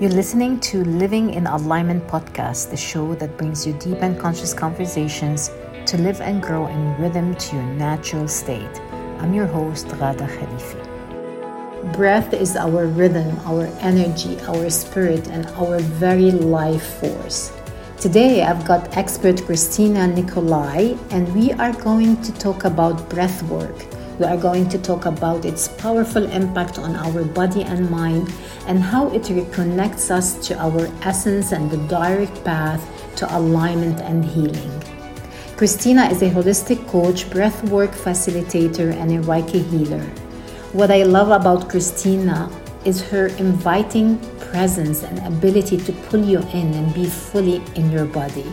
You're 0.00 0.08
listening 0.08 0.60
to 0.60 0.82
Living 0.82 1.34
in 1.34 1.46
Alignment 1.46 2.06
podcast, 2.06 2.70
the 2.70 2.76
show 2.78 3.14
that 3.16 3.36
brings 3.36 3.66
you 3.66 3.74
deep 3.74 3.98
and 4.00 4.18
conscious 4.18 4.54
conversations 4.54 5.50
to 5.84 5.98
live 5.98 6.22
and 6.22 6.42
grow 6.42 6.68
in 6.68 6.96
rhythm 6.96 7.34
to 7.34 7.56
your 7.56 7.66
natural 7.66 8.26
state. 8.26 8.80
I'm 9.18 9.34
your 9.34 9.44
host, 9.44 9.88
Ghada 9.88 10.26
Khalifi. 10.26 11.92
Breath 11.92 12.32
is 12.32 12.56
our 12.56 12.86
rhythm, 12.86 13.38
our 13.40 13.66
energy, 13.80 14.40
our 14.48 14.70
spirit, 14.70 15.28
and 15.28 15.44
our 15.48 15.80
very 15.80 16.30
life 16.30 16.98
force. 16.98 17.52
Today, 17.98 18.42
I've 18.42 18.64
got 18.64 18.96
expert 18.96 19.44
Christina 19.44 20.06
Nicolai, 20.06 20.96
and 21.10 21.28
we 21.34 21.52
are 21.52 21.74
going 21.74 22.22
to 22.22 22.32
talk 22.38 22.64
about 22.64 23.10
breath 23.10 23.42
work 23.42 23.76
we 24.20 24.26
are 24.26 24.36
going 24.36 24.68
to 24.68 24.76
talk 24.76 25.06
about 25.06 25.46
its 25.46 25.66
powerful 25.66 26.22
impact 26.30 26.78
on 26.78 26.94
our 26.94 27.24
body 27.24 27.62
and 27.62 27.90
mind 27.90 28.30
and 28.66 28.78
how 28.78 29.08
it 29.14 29.22
reconnects 29.22 30.10
us 30.10 30.46
to 30.46 30.54
our 30.58 30.88
essence 31.00 31.52
and 31.52 31.70
the 31.70 31.78
direct 31.88 32.44
path 32.44 32.84
to 33.16 33.24
alignment 33.34 33.98
and 34.00 34.22
healing. 34.22 34.70
Christina 35.56 36.04
is 36.10 36.20
a 36.20 36.28
holistic 36.28 36.86
coach, 36.86 37.30
breathwork 37.30 37.94
facilitator, 37.94 38.92
and 38.92 39.10
a 39.10 39.22
Reiki 39.22 39.66
healer. 39.70 40.04
What 40.74 40.90
I 40.90 41.02
love 41.02 41.30
about 41.30 41.70
Christina 41.70 42.50
is 42.84 43.00
her 43.08 43.28
inviting 43.38 44.18
presence 44.38 45.02
and 45.02 45.18
ability 45.20 45.78
to 45.78 45.92
pull 46.10 46.22
you 46.22 46.40
in 46.52 46.74
and 46.74 46.92
be 46.92 47.06
fully 47.06 47.62
in 47.74 47.90
your 47.90 48.04
body. 48.04 48.44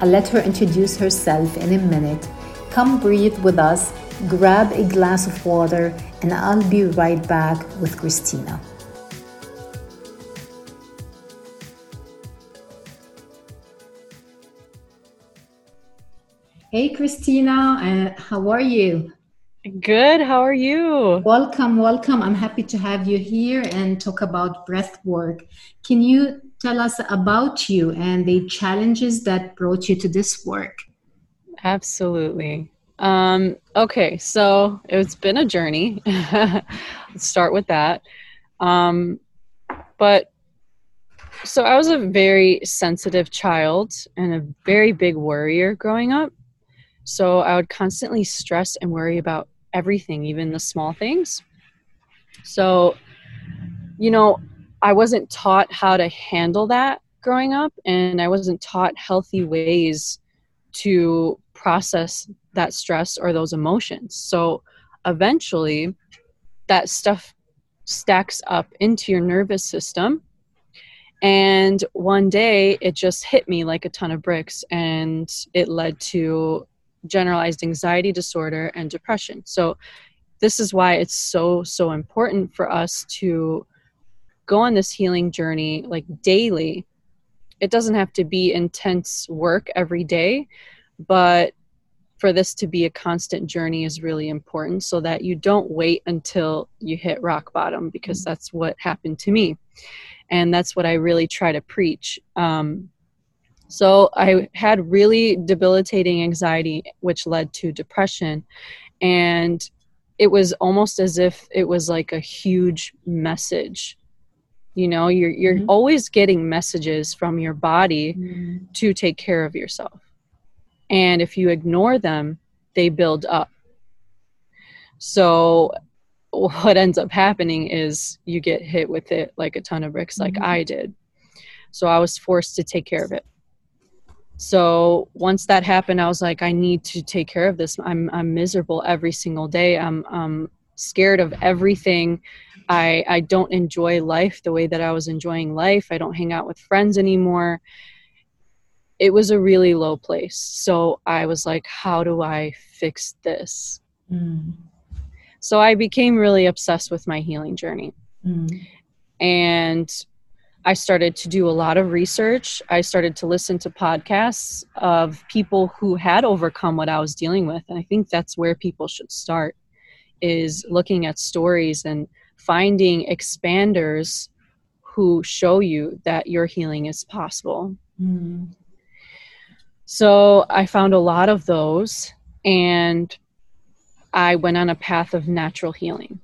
I'll 0.00 0.08
let 0.08 0.28
her 0.28 0.40
introduce 0.40 0.96
herself 0.96 1.56
in 1.56 1.72
a 1.72 1.78
minute. 1.78 2.28
Come 2.70 3.00
breathe 3.00 3.36
with 3.40 3.58
us 3.58 3.92
grab 4.28 4.72
a 4.72 4.84
glass 4.84 5.26
of 5.26 5.44
water, 5.44 5.94
and 6.22 6.32
I'll 6.32 6.68
be 6.68 6.84
right 6.84 7.26
back 7.26 7.58
with 7.80 7.98
Christina. 7.98 8.60
Hey, 16.70 16.88
Christina, 16.88 18.14
uh, 18.16 18.20
how 18.20 18.48
are 18.48 18.60
you? 18.60 19.12
Good. 19.80 20.20
How 20.20 20.40
are 20.40 20.52
you? 20.54 21.22
Welcome, 21.24 21.76
welcome. 21.76 22.20
I'm 22.20 22.34
happy 22.34 22.64
to 22.64 22.78
have 22.78 23.06
you 23.06 23.16
here 23.18 23.62
and 23.72 24.00
talk 24.00 24.22
about 24.22 24.66
breath 24.66 24.98
work. 25.04 25.44
Can 25.84 26.02
you 26.02 26.40
tell 26.60 26.80
us 26.80 27.00
about 27.10 27.68
you 27.68 27.92
and 27.92 28.26
the 28.26 28.48
challenges 28.48 29.22
that 29.22 29.54
brought 29.54 29.88
you 29.88 29.94
to 29.96 30.08
this 30.08 30.44
work? 30.44 30.78
Absolutely. 31.62 32.71
Um, 33.02 33.56
okay, 33.74 34.16
so 34.16 34.80
it's 34.88 35.16
been 35.16 35.36
a 35.36 35.44
journey. 35.44 36.00
Let's 36.06 37.26
start 37.26 37.52
with 37.52 37.66
that. 37.66 38.02
Um, 38.60 39.18
but 39.98 40.32
so 41.42 41.64
I 41.64 41.76
was 41.76 41.88
a 41.88 41.98
very 41.98 42.60
sensitive 42.62 43.30
child 43.30 43.92
and 44.16 44.34
a 44.34 44.46
very 44.64 44.92
big 44.92 45.16
worrier 45.16 45.74
growing 45.74 46.12
up. 46.12 46.32
So 47.02 47.40
I 47.40 47.56
would 47.56 47.68
constantly 47.68 48.22
stress 48.22 48.76
and 48.76 48.92
worry 48.92 49.18
about 49.18 49.48
everything, 49.72 50.24
even 50.24 50.52
the 50.52 50.60
small 50.60 50.92
things. 50.92 51.42
So, 52.44 52.96
you 53.98 54.12
know, 54.12 54.38
I 54.80 54.92
wasn't 54.92 55.28
taught 55.28 55.72
how 55.72 55.96
to 55.96 56.08
handle 56.08 56.68
that 56.68 57.00
growing 57.20 57.52
up, 57.52 57.72
and 57.84 58.22
I 58.22 58.28
wasn't 58.28 58.60
taught 58.60 58.96
healthy 58.96 59.42
ways 59.42 60.20
to 60.74 61.38
process 61.62 62.28
that 62.54 62.74
stress 62.74 63.16
or 63.16 63.32
those 63.32 63.52
emotions. 63.52 64.16
So 64.16 64.62
eventually, 65.06 65.94
that 66.66 66.88
stuff 66.88 67.34
stacks 67.84 68.42
up 68.48 68.66
into 68.80 69.12
your 69.12 69.20
nervous 69.20 69.64
system. 69.64 70.22
And 71.22 71.84
one 71.92 72.28
day 72.28 72.78
it 72.80 72.96
just 72.96 73.24
hit 73.24 73.48
me 73.48 73.62
like 73.62 73.84
a 73.84 73.90
ton 73.90 74.10
of 74.10 74.22
bricks, 74.22 74.64
and 74.72 75.32
it 75.54 75.68
led 75.68 76.00
to 76.00 76.66
generalized 77.06 77.62
anxiety 77.62 78.10
disorder 78.10 78.72
and 78.74 78.90
depression. 78.90 79.42
So, 79.46 79.76
this 80.40 80.58
is 80.58 80.74
why 80.74 80.94
it's 80.94 81.14
so, 81.14 81.62
so 81.62 81.92
important 81.92 82.52
for 82.52 82.68
us 82.68 83.06
to 83.20 83.64
go 84.46 84.58
on 84.58 84.74
this 84.74 84.90
healing 84.90 85.30
journey 85.30 85.84
like 85.86 86.04
daily. 86.20 86.84
It 87.60 87.70
doesn't 87.70 87.94
have 87.94 88.12
to 88.14 88.24
be 88.24 88.52
intense 88.52 89.28
work 89.28 89.70
every 89.76 90.02
day, 90.02 90.48
but 90.98 91.54
for 92.22 92.32
this 92.32 92.54
to 92.54 92.68
be 92.68 92.84
a 92.84 92.90
constant 92.90 93.48
journey 93.48 93.82
is 93.82 94.00
really 94.00 94.28
important 94.28 94.84
so 94.84 95.00
that 95.00 95.24
you 95.24 95.34
don't 95.34 95.68
wait 95.68 96.04
until 96.06 96.68
you 96.78 96.96
hit 96.96 97.20
rock 97.20 97.52
bottom 97.52 97.90
because 97.90 98.20
mm-hmm. 98.20 98.30
that's 98.30 98.52
what 98.52 98.76
happened 98.78 99.18
to 99.18 99.32
me 99.32 99.58
and 100.30 100.54
that's 100.54 100.76
what 100.76 100.86
i 100.86 100.92
really 100.92 101.26
try 101.26 101.50
to 101.50 101.60
preach 101.62 102.20
um, 102.36 102.88
so 103.66 104.08
i 104.14 104.48
had 104.54 104.88
really 104.88 105.36
debilitating 105.46 106.22
anxiety 106.22 106.84
which 107.00 107.26
led 107.26 107.52
to 107.52 107.72
depression 107.72 108.44
and 109.00 109.70
it 110.18 110.28
was 110.28 110.52
almost 110.54 111.00
as 111.00 111.18
if 111.18 111.48
it 111.50 111.64
was 111.64 111.88
like 111.88 112.12
a 112.12 112.20
huge 112.20 112.92
message 113.04 113.98
you 114.74 114.86
know 114.86 115.08
you're 115.08 115.30
you're 115.30 115.56
mm-hmm. 115.56 115.70
always 115.70 116.08
getting 116.08 116.48
messages 116.48 117.12
from 117.12 117.40
your 117.40 117.54
body 117.54 118.14
mm-hmm. 118.14 118.64
to 118.74 118.94
take 118.94 119.16
care 119.16 119.44
of 119.44 119.56
yourself 119.56 120.00
and 120.92 121.22
if 121.22 121.38
you 121.38 121.48
ignore 121.48 121.98
them, 121.98 122.38
they 122.74 122.90
build 122.90 123.24
up. 123.24 123.50
So 124.98 125.72
what 126.30 126.76
ends 126.76 126.98
up 126.98 127.10
happening 127.10 127.66
is 127.66 128.18
you 128.26 128.40
get 128.40 128.62
hit 128.62 128.88
with 128.88 129.10
it 129.10 129.32
like 129.36 129.56
a 129.56 129.60
ton 129.60 129.84
of 129.84 129.92
bricks, 129.92 130.18
like 130.18 130.34
mm-hmm. 130.34 130.44
I 130.44 130.62
did. 130.62 130.94
So 131.70 131.86
I 131.86 131.98
was 131.98 132.18
forced 132.18 132.54
to 132.56 132.64
take 132.64 132.84
care 132.84 133.04
of 133.04 133.12
it. 133.12 133.24
So 134.36 135.08
once 135.14 135.46
that 135.46 135.62
happened, 135.64 136.00
I 136.00 136.08
was 136.08 136.20
like, 136.20 136.42
I 136.42 136.52
need 136.52 136.84
to 136.84 137.02
take 137.02 137.28
care 137.28 137.48
of 137.48 137.56
this. 137.56 137.78
I'm 137.82 138.10
I'm 138.12 138.34
miserable 138.34 138.82
every 138.86 139.12
single 139.12 139.48
day. 139.48 139.78
I'm 139.78 140.04
I'm 140.10 140.50
scared 140.76 141.20
of 141.20 141.32
everything. 141.40 142.20
I 142.68 143.04
I 143.08 143.20
don't 143.20 143.52
enjoy 143.52 144.02
life 144.02 144.42
the 144.42 144.52
way 144.52 144.66
that 144.66 144.80
I 144.80 144.92
was 144.92 145.08
enjoying 145.08 145.54
life. 145.54 145.88
I 145.90 145.98
don't 145.98 146.14
hang 146.14 146.32
out 146.32 146.46
with 146.46 146.58
friends 146.58 146.98
anymore 146.98 147.60
it 149.02 149.12
was 149.12 149.32
a 149.32 149.40
really 149.40 149.74
low 149.74 149.96
place. 149.96 150.36
So 150.36 151.00
I 151.06 151.26
was 151.26 151.44
like, 151.44 151.66
how 151.66 152.04
do 152.04 152.22
I 152.22 152.52
fix 152.52 153.16
this? 153.24 153.80
Mm. 154.08 154.52
So 155.40 155.60
I 155.60 155.74
became 155.74 156.16
really 156.16 156.46
obsessed 156.46 156.92
with 156.92 157.08
my 157.08 157.18
healing 157.18 157.56
journey. 157.56 157.94
Mm. 158.24 158.64
And 159.18 159.92
I 160.64 160.74
started 160.74 161.16
to 161.16 161.28
do 161.28 161.48
a 161.48 161.50
lot 161.50 161.78
of 161.78 161.90
research. 161.90 162.62
I 162.68 162.80
started 162.80 163.16
to 163.16 163.26
listen 163.26 163.58
to 163.58 163.70
podcasts 163.70 164.62
of 164.76 165.24
people 165.28 165.72
who 165.80 165.96
had 165.96 166.24
overcome 166.24 166.76
what 166.76 166.88
I 166.88 167.00
was 167.00 167.16
dealing 167.16 167.46
with. 167.46 167.64
And 167.68 167.76
I 167.76 167.82
think 167.82 168.08
that's 168.08 168.38
where 168.38 168.54
people 168.54 168.86
should 168.86 169.10
start 169.10 169.56
is 170.20 170.64
looking 170.70 171.06
at 171.06 171.18
stories 171.18 171.84
and 171.84 172.06
finding 172.36 173.04
expanders 173.10 174.28
who 174.80 175.24
show 175.24 175.58
you 175.58 175.98
that 176.04 176.28
your 176.28 176.46
healing 176.46 176.86
is 176.86 177.02
possible. 177.02 177.76
Mm. 178.00 178.54
So 179.94 180.46
I 180.48 180.64
found 180.64 180.94
a 180.94 180.98
lot 180.98 181.28
of 181.28 181.44
those 181.44 182.14
and 182.46 183.14
I 184.14 184.36
went 184.36 184.56
on 184.56 184.70
a 184.70 184.74
path 184.74 185.12
of 185.12 185.28
natural 185.28 185.70
healing. 185.70 186.18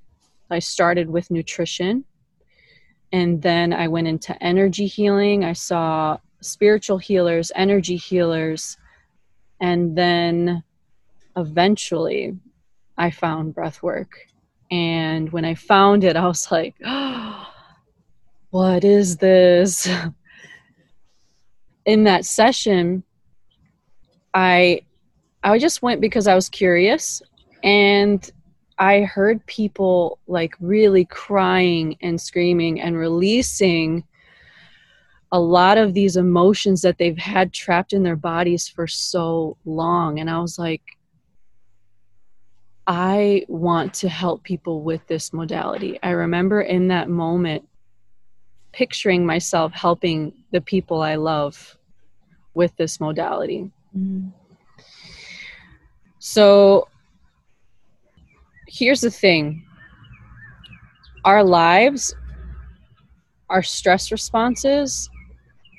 I 0.50 0.58
started 0.58 1.10
with 1.10 1.30
nutrition 1.30 2.06
and 3.12 3.42
then 3.42 3.74
I 3.74 3.88
went 3.88 4.08
into 4.08 4.42
energy 4.42 4.86
healing. 4.86 5.44
I 5.44 5.52
saw 5.52 6.16
spiritual 6.40 6.96
healers, 6.96 7.52
energy 7.54 7.96
healers, 7.96 8.78
and 9.60 9.94
then 9.94 10.64
eventually 11.36 12.38
I 12.96 13.10
found 13.10 13.54
breath 13.54 13.82
work. 13.82 14.28
And 14.70 15.30
when 15.30 15.44
I 15.44 15.54
found 15.54 16.04
it, 16.04 16.16
I 16.16 16.26
was 16.26 16.50
like, 16.50 16.74
oh, 16.86 17.46
what 18.48 18.82
is 18.82 19.18
this? 19.18 19.86
In 21.84 22.04
that 22.04 22.24
session, 22.24 23.04
I 24.38 24.82
I 25.42 25.58
just 25.58 25.82
went 25.82 26.00
because 26.00 26.28
I 26.28 26.36
was 26.36 26.48
curious 26.48 27.20
and 27.64 28.30
I 28.78 29.00
heard 29.00 29.44
people 29.46 30.20
like 30.28 30.54
really 30.60 31.06
crying 31.06 31.96
and 32.02 32.20
screaming 32.20 32.80
and 32.80 32.96
releasing 32.96 34.04
a 35.32 35.40
lot 35.40 35.76
of 35.76 35.92
these 35.92 36.16
emotions 36.16 36.82
that 36.82 36.98
they've 36.98 37.18
had 37.18 37.52
trapped 37.52 37.92
in 37.92 38.04
their 38.04 38.16
bodies 38.16 38.68
for 38.68 38.86
so 38.86 39.56
long 39.64 40.20
and 40.20 40.30
I 40.30 40.38
was 40.38 40.56
like 40.56 40.82
I 42.86 43.44
want 43.48 43.92
to 43.94 44.08
help 44.08 44.44
people 44.44 44.82
with 44.82 45.06
this 45.08 45.32
modality. 45.32 45.98
I 46.02 46.10
remember 46.10 46.62
in 46.62 46.88
that 46.88 47.10
moment 47.10 47.68
picturing 48.72 49.26
myself 49.26 49.72
helping 49.72 50.32
the 50.52 50.60
people 50.60 51.02
I 51.02 51.16
love 51.16 51.76
with 52.54 52.74
this 52.76 53.00
modality. 53.00 53.72
Mm. 53.98 54.32
So 56.18 56.88
here's 58.66 59.00
the 59.00 59.10
thing 59.10 59.64
our 61.24 61.42
lives 61.42 62.14
our 63.50 63.62
stress 63.62 64.12
responses 64.12 65.08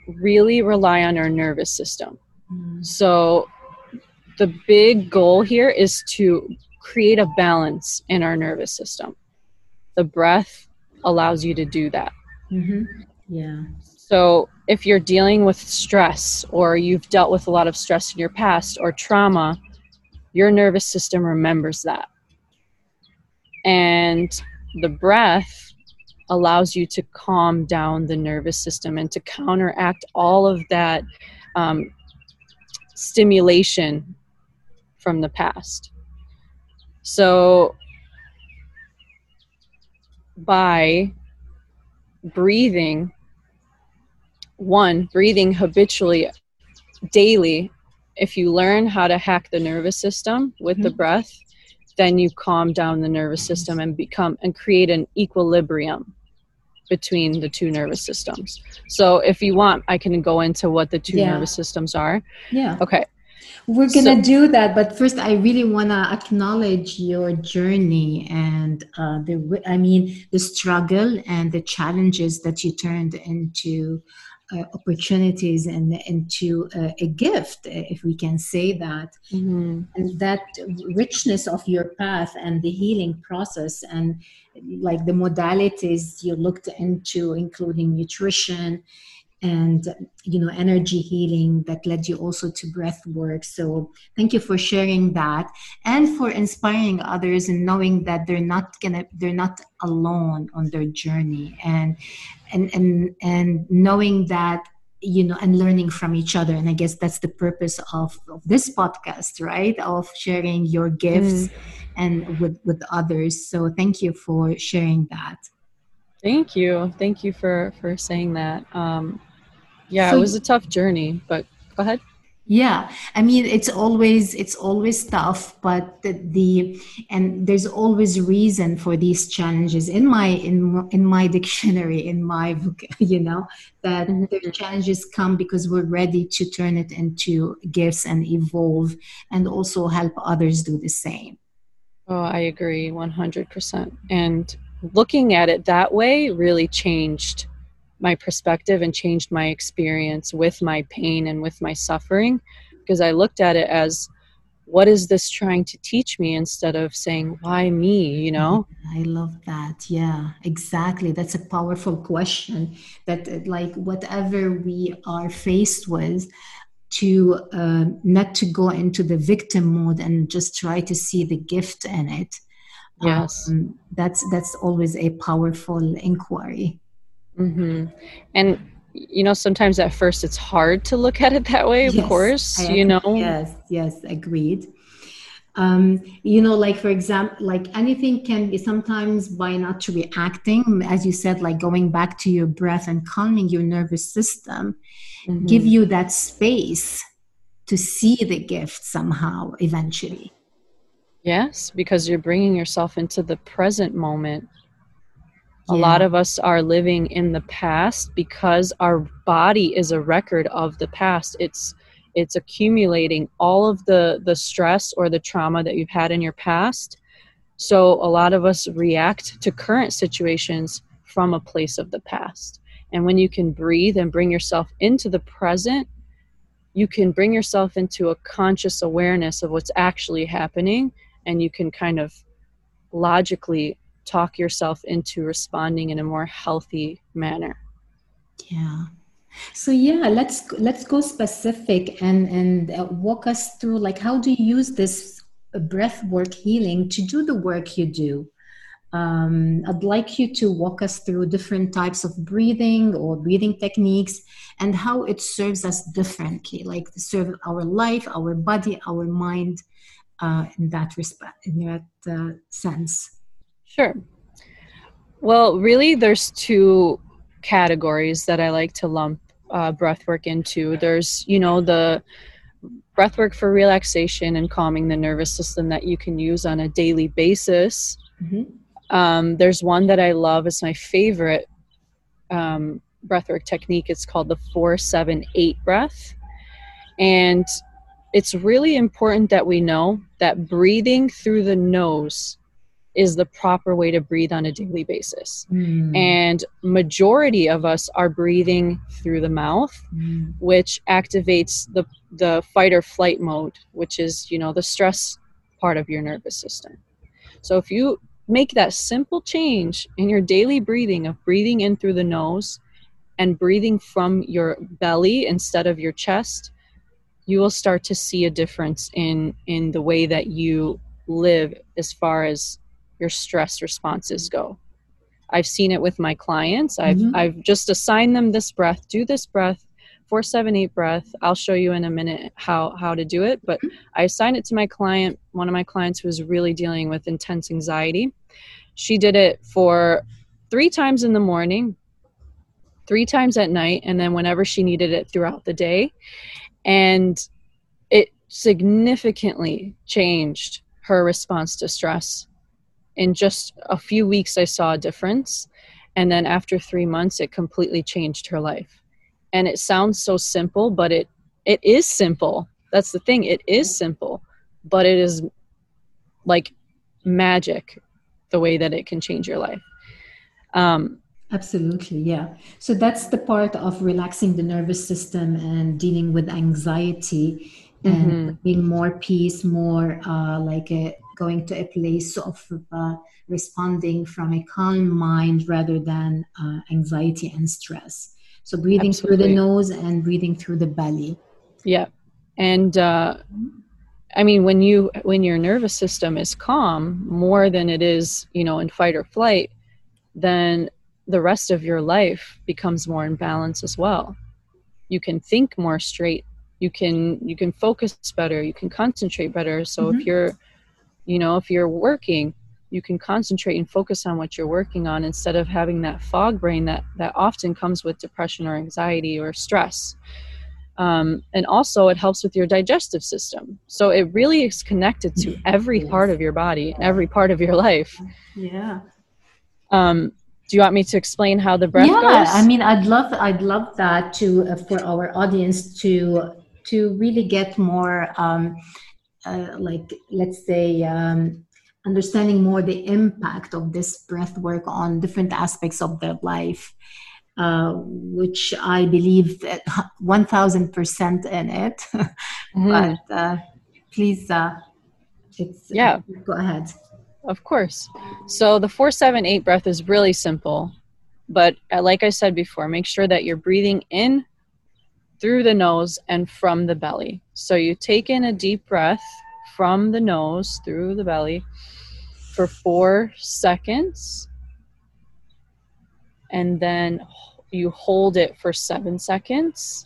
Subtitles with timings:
[0.08, 2.18] really rely on our nervous system.
[2.52, 2.84] Mm.
[2.84, 3.48] So
[4.40, 6.50] the big goal here is to
[6.82, 9.16] create a balance in our nervous system.
[9.96, 10.68] The breath
[11.04, 12.12] allows you to do that.
[12.52, 12.84] Mm-hmm.
[13.28, 13.64] Yeah.
[13.84, 18.20] So if you're dealing with stress or you've dealt with a lot of stress in
[18.20, 19.60] your past or trauma,
[20.34, 22.08] your nervous system remembers that.
[23.66, 24.32] And
[24.82, 25.74] the breath
[26.30, 31.04] allows you to calm down the nervous system and to counteract all of that
[31.56, 31.92] um,
[32.94, 34.14] stimulation
[35.00, 35.92] from the past.
[37.02, 37.76] So,
[40.38, 41.12] by
[42.24, 43.12] breathing,
[44.60, 46.30] one, breathing habitually
[47.12, 47.72] daily,
[48.16, 50.84] if you learn how to hack the nervous system with mm-hmm.
[50.84, 51.40] the breath,
[51.98, 56.14] then you calm down the nervous system and become and create an equilibrium
[56.90, 58.62] between the two nervous systems.
[58.88, 61.32] So if you want, I can go into what the two yeah.
[61.32, 62.22] nervous systems are.
[62.52, 62.78] Yeah.
[62.82, 63.06] Okay.
[63.68, 68.28] We're going to so, do that, but first, I really want to acknowledge your journey
[68.32, 74.02] and uh, the, I mean, the struggle and the challenges that you turned into
[74.74, 79.16] opportunities and into uh, a gift, if we can say that.
[79.32, 79.82] Mm-hmm.
[79.96, 80.42] And that
[80.96, 84.22] richness of your path and the healing process and
[84.80, 88.84] like the modalities you looked into, including nutrition
[89.42, 89.86] and
[90.24, 93.44] you know energy healing that led you also to breath work.
[93.44, 95.50] So thank you for sharing that
[95.86, 100.86] and for inspiring others and knowing that they're not gonna they're not alone on their
[100.86, 101.96] journey and
[102.52, 104.64] and and and knowing that
[105.02, 106.56] you know and learning from each other.
[106.56, 109.80] And i guess that's the purpose of, of this podcast right?
[109.80, 111.52] Of sharing your gifts mm.
[111.96, 113.48] and with with others.
[113.48, 115.38] So thank you for sharing that.
[116.22, 116.94] Thank you.
[117.00, 118.66] Thank you for for saying that.
[118.74, 119.22] Um
[119.90, 121.46] yeah, so, it was a tough journey, but
[121.76, 122.00] go ahead.
[122.52, 126.82] Yeah, I mean it's always it's always tough, but the, the
[127.12, 132.56] and there's always reason for these challenges in my in in my dictionary in my
[132.56, 133.46] book, you know
[133.84, 134.26] that mm-hmm.
[134.42, 138.96] the challenges come because we're ready to turn it into gifts and evolve
[139.32, 141.38] and also help others do the same.
[142.08, 143.96] Oh, I agree 100%.
[144.10, 144.56] And
[144.94, 147.46] looking at it that way really changed
[148.00, 152.42] my perspective and changed my experience with my pain and with my suffering
[152.80, 154.10] because I looked at it as
[154.66, 158.16] what is this trying to teach me instead of saying why me?
[158.26, 158.68] you know?
[158.96, 159.90] I love that.
[159.90, 161.12] Yeah exactly.
[161.12, 166.30] That's a powerful question that uh, like whatever we are faced with
[166.92, 171.38] to uh, not to go into the victim mode and just try to see the
[171.38, 172.36] gift in it
[173.02, 173.48] yes.
[173.48, 176.80] um, that's that's always a powerful inquiry
[177.40, 177.86] Mm-hmm.
[178.36, 178.60] And
[178.94, 181.88] you know, sometimes at first it's hard to look at it that way.
[181.88, 183.02] Of yes, course, you know.
[183.06, 184.68] Yes, yes, agreed.
[185.56, 191.06] Um, you know, like for example, like anything can be sometimes by not reacting, as
[191.06, 194.76] you said, like going back to your breath and calming your nervous system,
[195.28, 195.46] mm-hmm.
[195.48, 197.04] give you that space
[197.66, 200.32] to see the gift somehow eventually.
[201.24, 204.48] Yes, because you're bringing yourself into the present moment
[205.70, 210.48] a lot of us are living in the past because our body is a record
[210.48, 211.36] of the past.
[211.40, 211.76] It's
[212.16, 216.34] it's accumulating all of the the stress or the trauma that you've had in your
[216.34, 216.98] past.
[217.58, 222.62] So a lot of us react to current situations from a place of the past.
[222.92, 225.88] And when you can breathe and bring yourself into the present,
[226.74, 230.92] you can bring yourself into a conscious awareness of what's actually happening
[231.26, 232.14] and you can kind of
[232.92, 233.78] logically
[234.10, 237.56] talk yourself into responding in a more healthy manner.
[238.48, 238.86] Yeah.
[239.54, 244.32] So yeah let's let's go specific and and uh, walk us through like how do
[244.32, 245.22] you use this
[245.74, 248.28] breath work healing to do the work you do?
[248.92, 254.20] Um, I'd like you to walk us through different types of breathing or breathing techniques
[254.60, 259.62] and how it serves us differently, like to serve our life, our body, our mind
[260.22, 263.19] uh, in that respect, in that uh, sense.
[263.70, 263.94] Sure.
[265.22, 267.00] Well, really, there's two
[267.44, 269.20] categories that I like to lump
[269.52, 270.76] uh, breath work into.
[270.78, 272.02] There's, you know, the
[272.96, 276.68] breath work for relaxation and calming the nervous system that you can use on a
[276.68, 277.96] daily basis.
[278.22, 278.44] Mm-hmm.
[278.96, 281.48] Um, there's one that I love, it's my favorite
[282.32, 283.86] um, breathwork technique.
[283.90, 286.16] It's called the 478 breath.
[286.98, 287.46] And
[288.14, 292.39] it's really important that we know that breathing through the nose
[293.00, 295.48] is the proper way to breathe on a daily basis.
[295.50, 295.96] Mm.
[295.96, 300.34] And majority of us are breathing through the mouth, mm.
[300.40, 305.18] which activates the the fight or flight mode, which is, you know, the stress
[305.62, 306.78] part of your nervous system.
[307.42, 311.94] So if you make that simple change in your daily breathing of breathing in through
[311.94, 312.60] the nose
[313.18, 316.52] and breathing from your belly instead of your chest,
[317.28, 321.94] you will start to see a difference in in the way that you live as
[321.94, 322.60] far as
[323.00, 324.58] your stress responses go.
[325.32, 326.80] I've seen it with my clients.
[326.80, 327.16] I've mm-hmm.
[327.16, 328.88] I've just assigned them this breath.
[328.88, 329.66] Do this breath,
[330.08, 331.08] four seven eight breath.
[331.22, 333.40] I'll show you in a minute how how to do it.
[333.46, 333.76] But mm-hmm.
[333.96, 335.20] I assigned it to my client.
[335.32, 338.12] One of my clients who was really dealing with intense anxiety.
[338.76, 340.04] She did it for
[340.50, 341.76] three times in the morning,
[342.88, 345.94] three times at night, and then whenever she needed it throughout the day,
[346.66, 347.28] and
[347.90, 352.26] it significantly changed her response to stress
[353.00, 355.48] in just a few weeks i saw a difference.
[355.96, 358.82] And then after three months it completely changed her life.
[359.34, 361.08] And it sounds so simple but it
[361.46, 362.48] it is simple.
[362.72, 363.24] That's the thing.
[363.24, 364.22] It is simple
[364.74, 365.24] but it is
[366.26, 366.54] like
[367.06, 367.82] magic
[368.32, 369.64] the way that it can change your life.
[370.54, 371.00] Um,
[371.32, 372.26] absolutely yeah.
[372.60, 377.28] So that's the part of relaxing the nervous system and dealing with anxiety
[377.86, 378.32] and mm-hmm.
[378.44, 382.96] being more peace more uh, like a going to a place of uh,
[383.28, 388.16] responding from a calm mind rather than uh, anxiety and stress.
[388.44, 389.18] So breathing Absolutely.
[389.18, 391.18] through the nose and breathing through the belly.
[391.64, 391.88] Yeah,
[392.38, 393.18] and uh,
[394.16, 398.44] I mean when you when your nervous system is calm more than it is you
[398.44, 399.52] know in fight or flight,
[400.16, 400.70] then
[401.08, 404.16] the rest of your life becomes more in balance as well.
[404.88, 406.26] You can think more straight.
[406.60, 408.42] You can you can focus better.
[408.42, 409.66] You can concentrate better.
[409.66, 410.00] So mm-hmm.
[410.00, 410.32] if you're
[411.10, 412.34] you know if you're working
[412.70, 416.40] you can concentrate and focus on what you're working on instead of having that fog
[416.40, 419.96] brain that that often comes with depression or anxiety or stress.
[420.78, 423.60] Um, and also it helps with your digestive system.
[423.68, 425.90] So it really is connected to every yes.
[425.90, 428.00] part of your body every part of your life.
[428.36, 428.82] Yeah.
[429.72, 430.14] Um,
[430.48, 432.28] do you want me to explain how the breath yeah, goes?
[432.34, 436.34] I mean, I'd love, I'd love that to uh, for our audience to
[436.66, 438.56] to really get more um,
[439.26, 441.46] uh, like let's say um,
[441.86, 446.74] understanding more the impact of this breath work on different aspects of their life
[447.38, 449.62] uh, which i believe that
[450.02, 451.86] 1000% in it.
[452.56, 452.70] Mm-hmm.
[452.72, 453.38] but uh,
[453.94, 454.56] please uh,
[455.38, 456.00] it's yeah.
[456.26, 456.64] go ahead.
[457.26, 457.88] Of course.
[458.26, 460.72] So the 478 breath is really simple
[461.30, 464.26] but uh, like i said before make sure that you're breathing in
[465.20, 467.22] through the nose and from the belly.
[467.34, 469.04] So you take in a deep breath
[469.56, 471.44] from the nose through the belly
[472.34, 474.28] for four seconds.
[476.32, 477.06] And then
[477.52, 479.86] you hold it for seven seconds.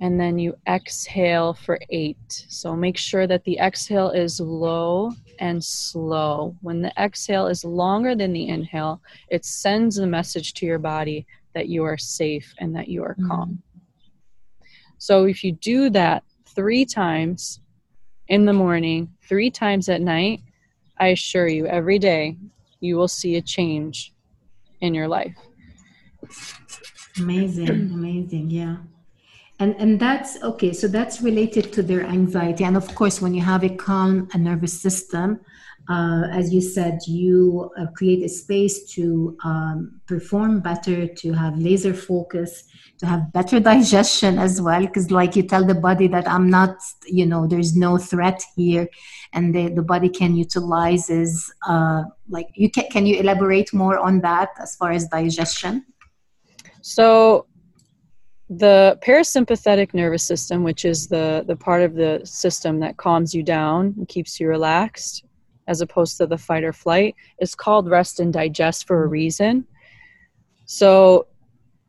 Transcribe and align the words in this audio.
And 0.00 0.20
then 0.20 0.38
you 0.38 0.56
exhale 0.68 1.54
for 1.54 1.80
eight. 1.90 2.46
So 2.48 2.76
make 2.76 2.96
sure 2.96 3.26
that 3.26 3.42
the 3.44 3.58
exhale 3.58 4.10
is 4.10 4.38
low 4.38 5.12
and 5.40 5.62
slow. 5.62 6.56
When 6.60 6.82
the 6.82 6.92
exhale 6.96 7.48
is 7.48 7.64
longer 7.64 8.14
than 8.14 8.32
the 8.32 8.48
inhale, 8.48 9.02
it 9.28 9.44
sends 9.44 9.96
the 9.96 10.06
message 10.06 10.54
to 10.54 10.66
your 10.66 10.78
body 10.78 11.26
that 11.54 11.68
you 11.68 11.82
are 11.82 11.98
safe 11.98 12.54
and 12.58 12.74
that 12.76 12.88
you 12.88 13.02
are 13.02 13.14
mm-hmm. 13.14 13.28
calm. 13.28 13.62
So 14.98 15.24
if 15.24 15.42
you 15.42 15.52
do 15.52 15.90
that 15.90 16.22
three 16.46 16.84
times 16.84 17.60
in 18.28 18.44
the 18.44 18.52
morning, 18.52 19.08
three 19.28 19.50
times 19.50 19.88
at 19.88 20.00
night, 20.00 20.42
I 20.98 21.08
assure 21.08 21.48
you, 21.48 21.66
every 21.66 21.98
day 21.98 22.36
you 22.80 22.96
will 22.96 23.08
see 23.08 23.36
a 23.36 23.42
change 23.42 24.12
in 24.80 24.94
your 24.94 25.08
life. 25.08 25.34
Amazing, 27.16 27.90
amazing, 27.92 28.50
yeah 28.50 28.76
and 29.60 29.74
and 29.78 29.98
that's 29.98 30.42
okay 30.42 30.72
so 30.72 30.86
that's 30.86 31.20
related 31.20 31.72
to 31.72 31.82
their 31.82 32.04
anxiety. 32.04 32.64
And 32.64 32.76
of 32.76 32.94
course 32.94 33.20
when 33.20 33.34
you 33.34 33.42
have 33.42 33.64
a 33.64 33.70
calm 33.70 34.28
a 34.32 34.38
nervous 34.38 34.80
system 34.80 35.40
uh, 35.88 36.24
as 36.30 36.52
you 36.52 36.60
said 36.60 36.98
you 37.06 37.70
uh, 37.78 37.86
create 37.96 38.22
a 38.22 38.28
space 38.28 38.84
to 38.92 39.36
um, 39.44 40.00
perform 40.06 40.60
better 40.60 41.06
to 41.06 41.32
have 41.32 41.58
laser 41.58 41.94
focus 41.94 42.64
to 42.98 43.06
have 43.06 43.32
better 43.32 43.58
digestion 43.72 44.38
as 44.38 44.60
well. 44.60 44.80
Because 44.80 45.10
like 45.10 45.34
you 45.34 45.42
tell 45.42 45.64
the 45.64 45.74
body 45.74 46.06
that 46.08 46.28
i'm 46.28 46.48
not 46.50 46.76
you 47.06 47.26
know 47.26 47.46
there's 47.46 47.74
no 47.76 47.98
threat 47.98 48.42
here 48.56 48.88
and 49.32 49.54
the, 49.54 49.68
the 49.68 49.82
body 49.82 50.08
can 50.08 50.36
utilize 50.36 51.10
is 51.10 51.52
uh, 51.68 52.02
like 52.28 52.48
you 52.54 52.70
can, 52.70 52.86
can 52.90 53.06
you 53.06 53.18
elaborate 53.18 53.72
more 53.72 53.98
on 53.98 54.20
that 54.20 54.50
as 54.60 54.76
far 54.76 54.92
as 54.92 55.06
digestion? 55.08 55.84
So 56.80 57.46
the 58.50 58.98
parasympathetic 59.04 59.92
nervous 59.92 60.22
system, 60.22 60.62
which 60.62 60.84
is 60.84 61.06
the, 61.06 61.44
the 61.46 61.56
part 61.56 61.82
of 61.82 61.94
the 61.94 62.20
system 62.24 62.80
that 62.80 62.96
calms 62.96 63.34
you 63.34 63.42
down 63.42 63.94
and 63.98 64.08
keeps 64.08 64.40
you 64.40 64.48
relaxed, 64.48 65.24
as 65.66 65.82
opposed 65.82 66.16
to 66.16 66.26
the 66.26 66.38
fight 66.38 66.64
or 66.64 66.72
flight, 66.72 67.14
is 67.40 67.54
called 67.54 67.90
rest 67.90 68.20
and 68.20 68.32
digest 68.32 68.86
for 68.86 69.04
a 69.04 69.06
reason. 69.06 69.66
So 70.64 71.26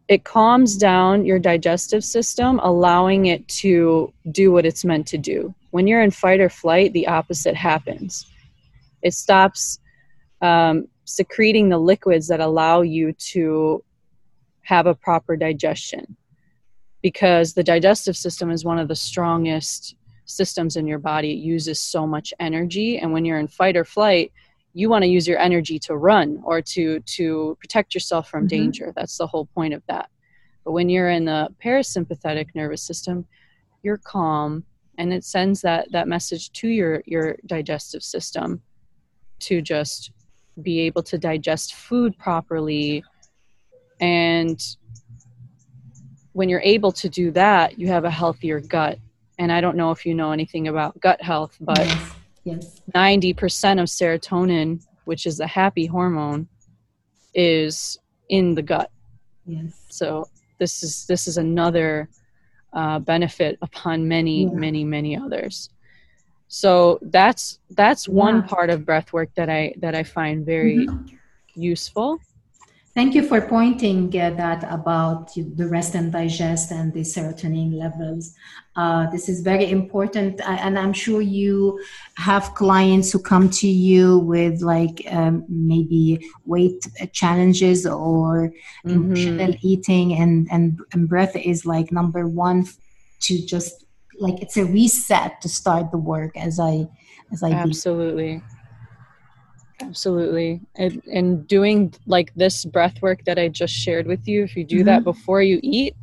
it 0.10 0.26
calms 0.26 0.76
down 0.76 1.24
your 1.24 1.40
digestive 1.40 2.04
system, 2.04 2.60
allowing 2.62 3.28
it 3.28 3.48
to 3.48 4.12
do 4.32 4.52
what 4.52 4.66
it's 4.66 4.84
meant 4.84 5.08
to 5.08 5.18
do. 5.18 5.54
When 5.72 5.88
you're 5.88 6.02
in 6.02 6.12
fight 6.12 6.42
or 6.42 6.50
flight, 6.50 6.92
the 6.92 7.08
opposite 7.08 7.56
happens. 7.56 8.26
It 9.02 9.14
stops 9.14 9.80
um, 10.42 10.88
secreting 11.06 11.70
the 11.70 11.78
liquids 11.78 12.28
that 12.28 12.42
allow 12.42 12.82
you 12.82 13.14
to 13.14 13.82
have 14.64 14.88
a 14.88 14.96
proper 14.96 15.38
digestion 15.38 16.18
because 17.02 17.54
the 17.54 17.64
digestive 17.64 18.18
system 18.18 18.52
is 18.52 18.66
one 18.66 18.80
of 18.80 18.88
the 18.88 18.96
strongest 18.96 19.96
systems 20.26 20.76
in 20.76 20.86
your 20.88 21.00
body. 21.00 21.32
It 21.32 21.40
uses 21.40 21.80
so 21.80 22.06
much 22.06 22.34
energy, 22.40 22.98
and 23.00 23.12
when 23.12 23.26
you're 23.26 23.40
in 23.40 23.48
fight 23.48 23.78
or 23.78 23.86
flight, 23.86 24.32
you 24.74 24.90
want 24.90 25.04
to 25.04 25.10
use 25.10 25.28
your 25.28 25.40
energy 25.40 25.80
to 25.80 25.98
run 25.98 26.42
or 26.44 26.62
to 26.62 27.00
to 27.00 27.58
protect 27.60 27.94
yourself 27.94 28.30
from 28.30 28.42
mm-hmm. 28.42 28.58
danger. 28.58 28.94
That's 28.96 29.18
the 29.18 29.28
whole 29.28 29.46
point 29.48 29.74
of 29.74 29.84
that. 29.88 30.10
But 30.64 30.74
when 30.74 30.90
you're 30.90 31.10
in 31.10 31.26
the 31.26 31.50
parasympathetic 31.64 32.48
nervous 32.54 32.84
system, 32.84 33.26
you're 33.82 33.98
calm 33.98 34.64
and 34.98 35.14
it 35.14 35.24
sends 35.24 35.62
that 35.62 35.92
that 35.92 36.08
message 36.08 36.52
to 36.52 36.68
your 36.68 37.02
your 37.06 37.38
digestive 37.46 38.04
system 38.04 38.62
to 39.40 39.62
just 39.62 40.12
be 40.62 40.82
able 40.82 41.02
to 41.02 41.18
digest 41.18 41.74
food 41.74 42.16
properly 42.18 43.04
and 44.02 44.76
when 46.34 46.50
you're 46.50 46.62
able 46.62 46.92
to 46.92 47.10
do 47.10 47.32
that 47.32 47.80
you 47.80 47.88
have 47.88 48.06
a 48.06 48.12
healthier 48.12 48.60
gut 48.60 48.98
and 49.38 49.52
i 49.52 49.62
don't 49.62 49.76
know 49.76 49.92
if 49.92 50.06
you 50.06 50.14
know 50.14 50.32
anything 50.32 50.68
about 50.68 51.00
gut 51.00 51.22
health 51.22 51.58
but 51.62 51.86
yes, 51.86 52.16
yes. 52.44 52.82
90% 52.96 53.82
of 53.82 53.88
serotonin 53.88 54.84
which 55.06 55.26
is 55.26 55.40
a 55.40 55.48
happy 55.48 55.86
hormone 55.86 56.48
is 57.34 57.98
in 58.30 58.56
the 58.56 58.62
gut 58.62 58.92
yes 59.46 59.86
so 59.90 60.28
this 60.60 60.84
is 60.84 61.06
this 61.08 61.28
is 61.28 61.38
another 61.38 62.10
uh, 62.74 63.00
benefit 63.00 63.58
upon 63.62 64.08
many 64.08 64.44
yeah. 64.44 64.52
many 64.52 64.84
many 64.84 65.18
others 65.18 65.70
so 66.48 67.00
that's 67.04 67.60
that's 67.72 68.08
yeah. 68.08 68.14
one 68.14 68.44
part 68.44 68.70
of 68.70 68.86
breath 68.86 69.12
work 69.14 69.30
that 69.36 69.50
i 69.50 69.74
that 69.78 69.96
i 69.96 70.04
find 70.04 70.46
very 70.46 70.88
mm-hmm. 70.88 71.16
useful 71.56 72.20
Thank 73.00 73.16
you 73.16 73.24
for 73.24 73.40
pointing 73.40 74.08
uh, 74.20 74.32
that 74.32 74.66
about 74.70 75.34
the 75.34 75.70
rest 75.70 75.96
and 75.96 76.12
digest 76.12 76.70
and 76.70 76.94
the 76.94 77.00
serotonin 77.00 77.74
levels. 77.80 78.36
Uh, 78.76 79.10
this 79.10 79.30
is 79.30 79.40
very 79.40 79.72
important, 79.72 80.42
and 80.46 80.78
I'm 80.78 80.92
sure 80.92 81.22
you 81.22 81.82
have 82.16 82.54
clients 82.56 83.10
who 83.14 83.20
come 83.20 83.50
to 83.52 83.70
you 83.70 84.20
with 84.20 84.62
like 84.62 85.02
um, 85.10 85.46
maybe 85.48 86.30
weight 86.46 86.86
challenges 87.14 87.86
or 87.86 88.52
mm-hmm. 88.86 88.90
emotional 88.90 89.56
eating, 89.62 90.12
and, 90.16 90.50
and 90.52 90.82
and 90.92 91.08
breath 91.08 91.38
is 91.38 91.66
like 91.66 91.94
number 91.94 92.28
one 92.28 92.68
to 93.22 93.46
just 93.46 93.86
like 94.20 94.42
it's 94.42 94.58
a 94.58 94.66
reset 94.66 95.40
to 95.40 95.48
start 95.48 95.92
the 95.92 95.98
work 95.98 96.36
as 96.36 96.60
I 96.60 96.90
as 97.32 97.44
I 97.44 97.52
absolutely. 97.52 98.40
Be. 98.40 98.59
Absolutely. 99.82 100.62
And, 100.76 101.02
and 101.12 101.48
doing 101.48 101.94
like 102.06 102.34
this 102.36 102.66
breath 102.66 103.02
work 103.02 103.24
that 103.26 103.40
I 103.40 103.48
just 103.48 103.74
shared 103.74 104.08
with 104.08 104.28
you, 104.28 104.44
if 104.44 104.56
you 104.56 104.64
do 104.64 104.78
mm-hmm. 104.78 104.86
that 104.86 105.04
before 105.04 105.42
you 105.42 105.60
eat, 105.64 105.96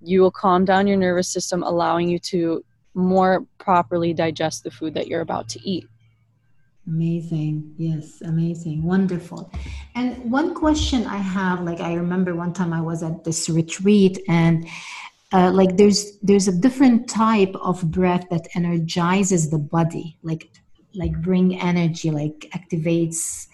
you 0.00 0.20
will 0.20 0.30
calm 0.30 0.64
down 0.64 0.86
your 0.86 0.96
nervous 0.96 1.28
system, 1.28 1.62
allowing 1.62 2.08
you 2.08 2.18
to 2.18 2.64
more 2.94 3.46
properly 3.58 4.12
digest 4.12 4.64
the 4.64 4.70
food 4.70 4.94
that 4.94 5.06
you're 5.06 5.20
about 5.20 5.48
to 5.50 5.68
eat. 5.68 5.86
Amazing. 6.86 7.74
Yes, 7.76 8.22
amazing. 8.22 8.82
Wonderful. 8.82 9.52
And 9.94 10.30
one 10.30 10.54
question 10.54 11.04
I 11.04 11.18
have 11.18 11.60
like, 11.60 11.80
I 11.80 11.94
remember 11.94 12.34
one 12.34 12.52
time 12.52 12.72
I 12.72 12.80
was 12.80 13.02
at 13.02 13.24
this 13.24 13.50
retreat 13.50 14.18
and 14.28 14.66
uh, 15.32 15.50
like 15.52 15.76
there's 15.76 16.18
there's 16.22 16.48
a 16.48 16.52
different 16.52 17.08
type 17.08 17.54
of 17.60 17.90
breath 17.90 18.26
that 18.30 18.48
energizes 18.54 19.50
the 19.50 19.58
body 19.58 20.16
like 20.22 20.50
like 20.98 21.20
bring 21.22 21.58
energy 21.60 22.10
like 22.10 22.50
activates 22.52 23.46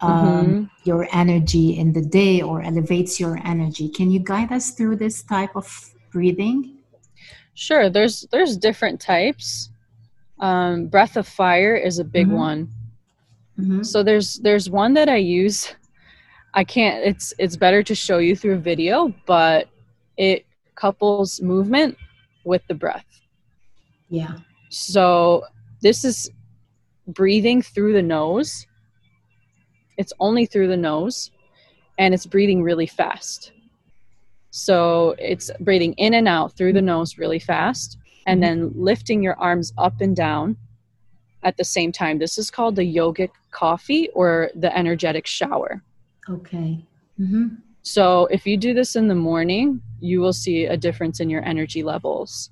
um, 0.00 0.46
mm-hmm. 0.46 0.64
your 0.84 1.08
energy 1.12 1.78
in 1.78 1.92
the 1.92 2.02
day 2.02 2.42
or 2.42 2.62
elevates 2.62 3.20
your 3.20 3.38
energy. 3.44 3.88
Can 3.88 4.10
you 4.10 4.20
guide 4.20 4.52
us 4.52 4.72
through 4.72 4.96
this 4.96 5.22
type 5.22 5.54
of 5.54 5.66
breathing? 6.10 6.78
Sure 7.54 7.88
there's 7.88 8.26
there's 8.32 8.56
different 8.56 9.00
types. 9.00 9.70
Um, 10.38 10.88
breath 10.88 11.16
of 11.16 11.26
fire 11.26 11.74
is 11.74 11.98
a 11.98 12.04
big 12.04 12.26
mm-hmm. 12.26 12.36
one. 12.36 12.72
Mm-hmm. 13.58 13.82
so 13.84 14.02
there's 14.02 14.36
there's 14.40 14.68
one 14.68 14.92
that 14.94 15.08
i 15.08 15.16
use. 15.16 15.74
I 16.52 16.64
can't 16.64 17.04
it's 17.04 17.32
it's 17.38 17.56
better 17.56 17.82
to 17.82 17.94
show 17.94 18.18
you 18.18 18.36
through 18.36 18.58
video 18.58 19.14
but 19.24 19.68
it 20.18 20.44
couples 20.74 21.40
movement 21.40 21.96
with 22.44 22.62
the 22.68 22.74
breath. 22.74 23.06
Yeah. 24.08 24.36
So 24.68 25.44
this 25.80 26.04
is 26.04 26.30
breathing 27.08 27.62
through 27.62 27.92
the 27.92 28.02
nose. 28.02 28.66
It's 29.96 30.12
only 30.20 30.46
through 30.46 30.68
the 30.68 30.76
nose 30.76 31.30
and 31.98 32.12
it's 32.12 32.26
breathing 32.26 32.62
really 32.62 32.86
fast. 32.86 33.52
So 34.50 35.14
it's 35.18 35.50
breathing 35.60 35.92
in 35.94 36.14
and 36.14 36.28
out 36.28 36.56
through 36.56 36.72
the 36.72 36.82
nose 36.82 37.18
really 37.18 37.38
fast 37.38 37.98
and 38.26 38.42
then 38.42 38.72
lifting 38.74 39.22
your 39.22 39.38
arms 39.38 39.72
up 39.78 40.00
and 40.00 40.16
down 40.16 40.56
at 41.44 41.56
the 41.56 41.64
same 41.64 41.92
time. 41.92 42.18
This 42.18 42.38
is 42.38 42.50
called 42.50 42.76
the 42.76 42.82
yogic 42.82 43.30
coffee 43.52 44.08
or 44.14 44.50
the 44.54 44.76
energetic 44.76 45.26
shower. 45.26 45.82
Okay. 46.28 46.84
Mm-hmm. 47.20 47.46
So 47.82 48.26
if 48.26 48.46
you 48.46 48.56
do 48.56 48.74
this 48.74 48.96
in 48.96 49.06
the 49.06 49.14
morning, 49.14 49.80
you 50.00 50.20
will 50.20 50.32
see 50.32 50.64
a 50.64 50.76
difference 50.76 51.20
in 51.20 51.30
your 51.30 51.44
energy 51.44 51.84
levels. 51.84 52.50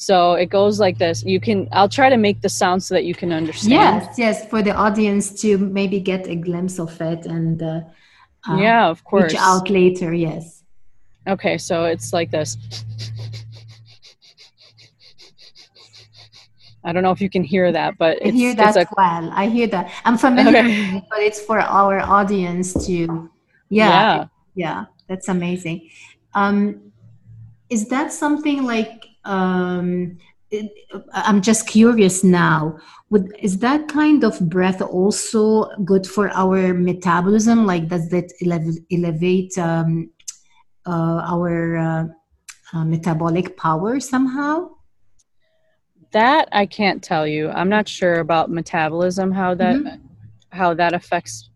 So 0.00 0.32
it 0.32 0.46
goes 0.46 0.80
like 0.80 0.96
this. 0.96 1.22
You 1.24 1.38
can 1.40 1.68
I'll 1.72 1.88
try 1.88 2.08
to 2.08 2.16
make 2.16 2.40
the 2.40 2.48
sound 2.48 2.82
so 2.82 2.94
that 2.94 3.04
you 3.04 3.14
can 3.14 3.32
understand. 3.32 3.72
Yes, 3.72 4.18
yes, 4.18 4.48
for 4.48 4.62
the 4.62 4.74
audience 4.74 5.38
to 5.42 5.58
maybe 5.58 6.00
get 6.00 6.26
a 6.26 6.34
glimpse 6.34 6.80
of 6.80 6.98
it 7.02 7.26
and 7.26 7.62
uh, 7.62 7.82
uh, 8.48 8.56
yeah, 8.56 8.88
of 8.88 9.04
course. 9.04 9.32
Reach 9.32 9.40
out 9.42 9.68
later. 9.68 10.14
Yes. 10.14 10.64
Okay, 11.28 11.58
so 11.58 11.84
it's 11.84 12.14
like 12.14 12.30
this. 12.30 12.56
I 16.82 16.94
don't 16.94 17.02
know 17.02 17.12
if 17.12 17.20
you 17.20 17.28
can 17.28 17.44
hear 17.44 17.70
that, 17.70 17.98
but 17.98 18.24
I 18.24 18.30
hear 18.30 18.54
that 18.54 18.76
a, 18.76 18.86
well. 18.96 19.30
I 19.34 19.50
hear 19.50 19.66
that. 19.66 19.92
I'm 20.06 20.16
familiar, 20.16 20.60
okay. 20.60 20.96
it, 20.96 21.04
but 21.10 21.18
it's 21.20 21.42
for 21.42 21.60
our 21.60 22.00
audience 22.00 22.72
to. 22.86 23.30
Yeah, 23.68 23.90
yeah, 23.90 24.26
yeah 24.54 24.84
that's 25.08 25.28
amazing. 25.28 25.90
Um, 26.32 26.90
is 27.68 27.88
that 27.88 28.14
something 28.14 28.64
like 28.64 29.09
um, 29.24 30.18
I'm 31.12 31.42
just 31.42 31.66
curious 31.66 32.24
now. 32.24 32.78
Would 33.10 33.36
is 33.40 33.58
that 33.58 33.88
kind 33.88 34.24
of 34.24 34.38
breath 34.48 34.82
also 34.82 35.70
good 35.84 36.06
for 36.06 36.30
our 36.30 36.74
metabolism? 36.74 37.66
Like, 37.66 37.88
does 37.88 38.08
that 38.10 38.32
elevate 38.90 39.56
um, 39.58 40.10
uh, 40.86 41.22
our 41.26 41.76
uh, 41.76 42.04
uh, 42.72 42.84
metabolic 42.84 43.56
power 43.56 44.00
somehow? 44.00 44.70
That 46.12 46.48
I 46.50 46.66
can't 46.66 47.02
tell 47.02 47.26
you. 47.26 47.50
I'm 47.50 47.68
not 47.68 47.88
sure 47.88 48.18
about 48.18 48.50
metabolism 48.50 49.30
how 49.30 49.54
that 49.54 49.76
mm-hmm. 49.76 50.06
how 50.50 50.74
that 50.74 50.92
affects 50.92 51.50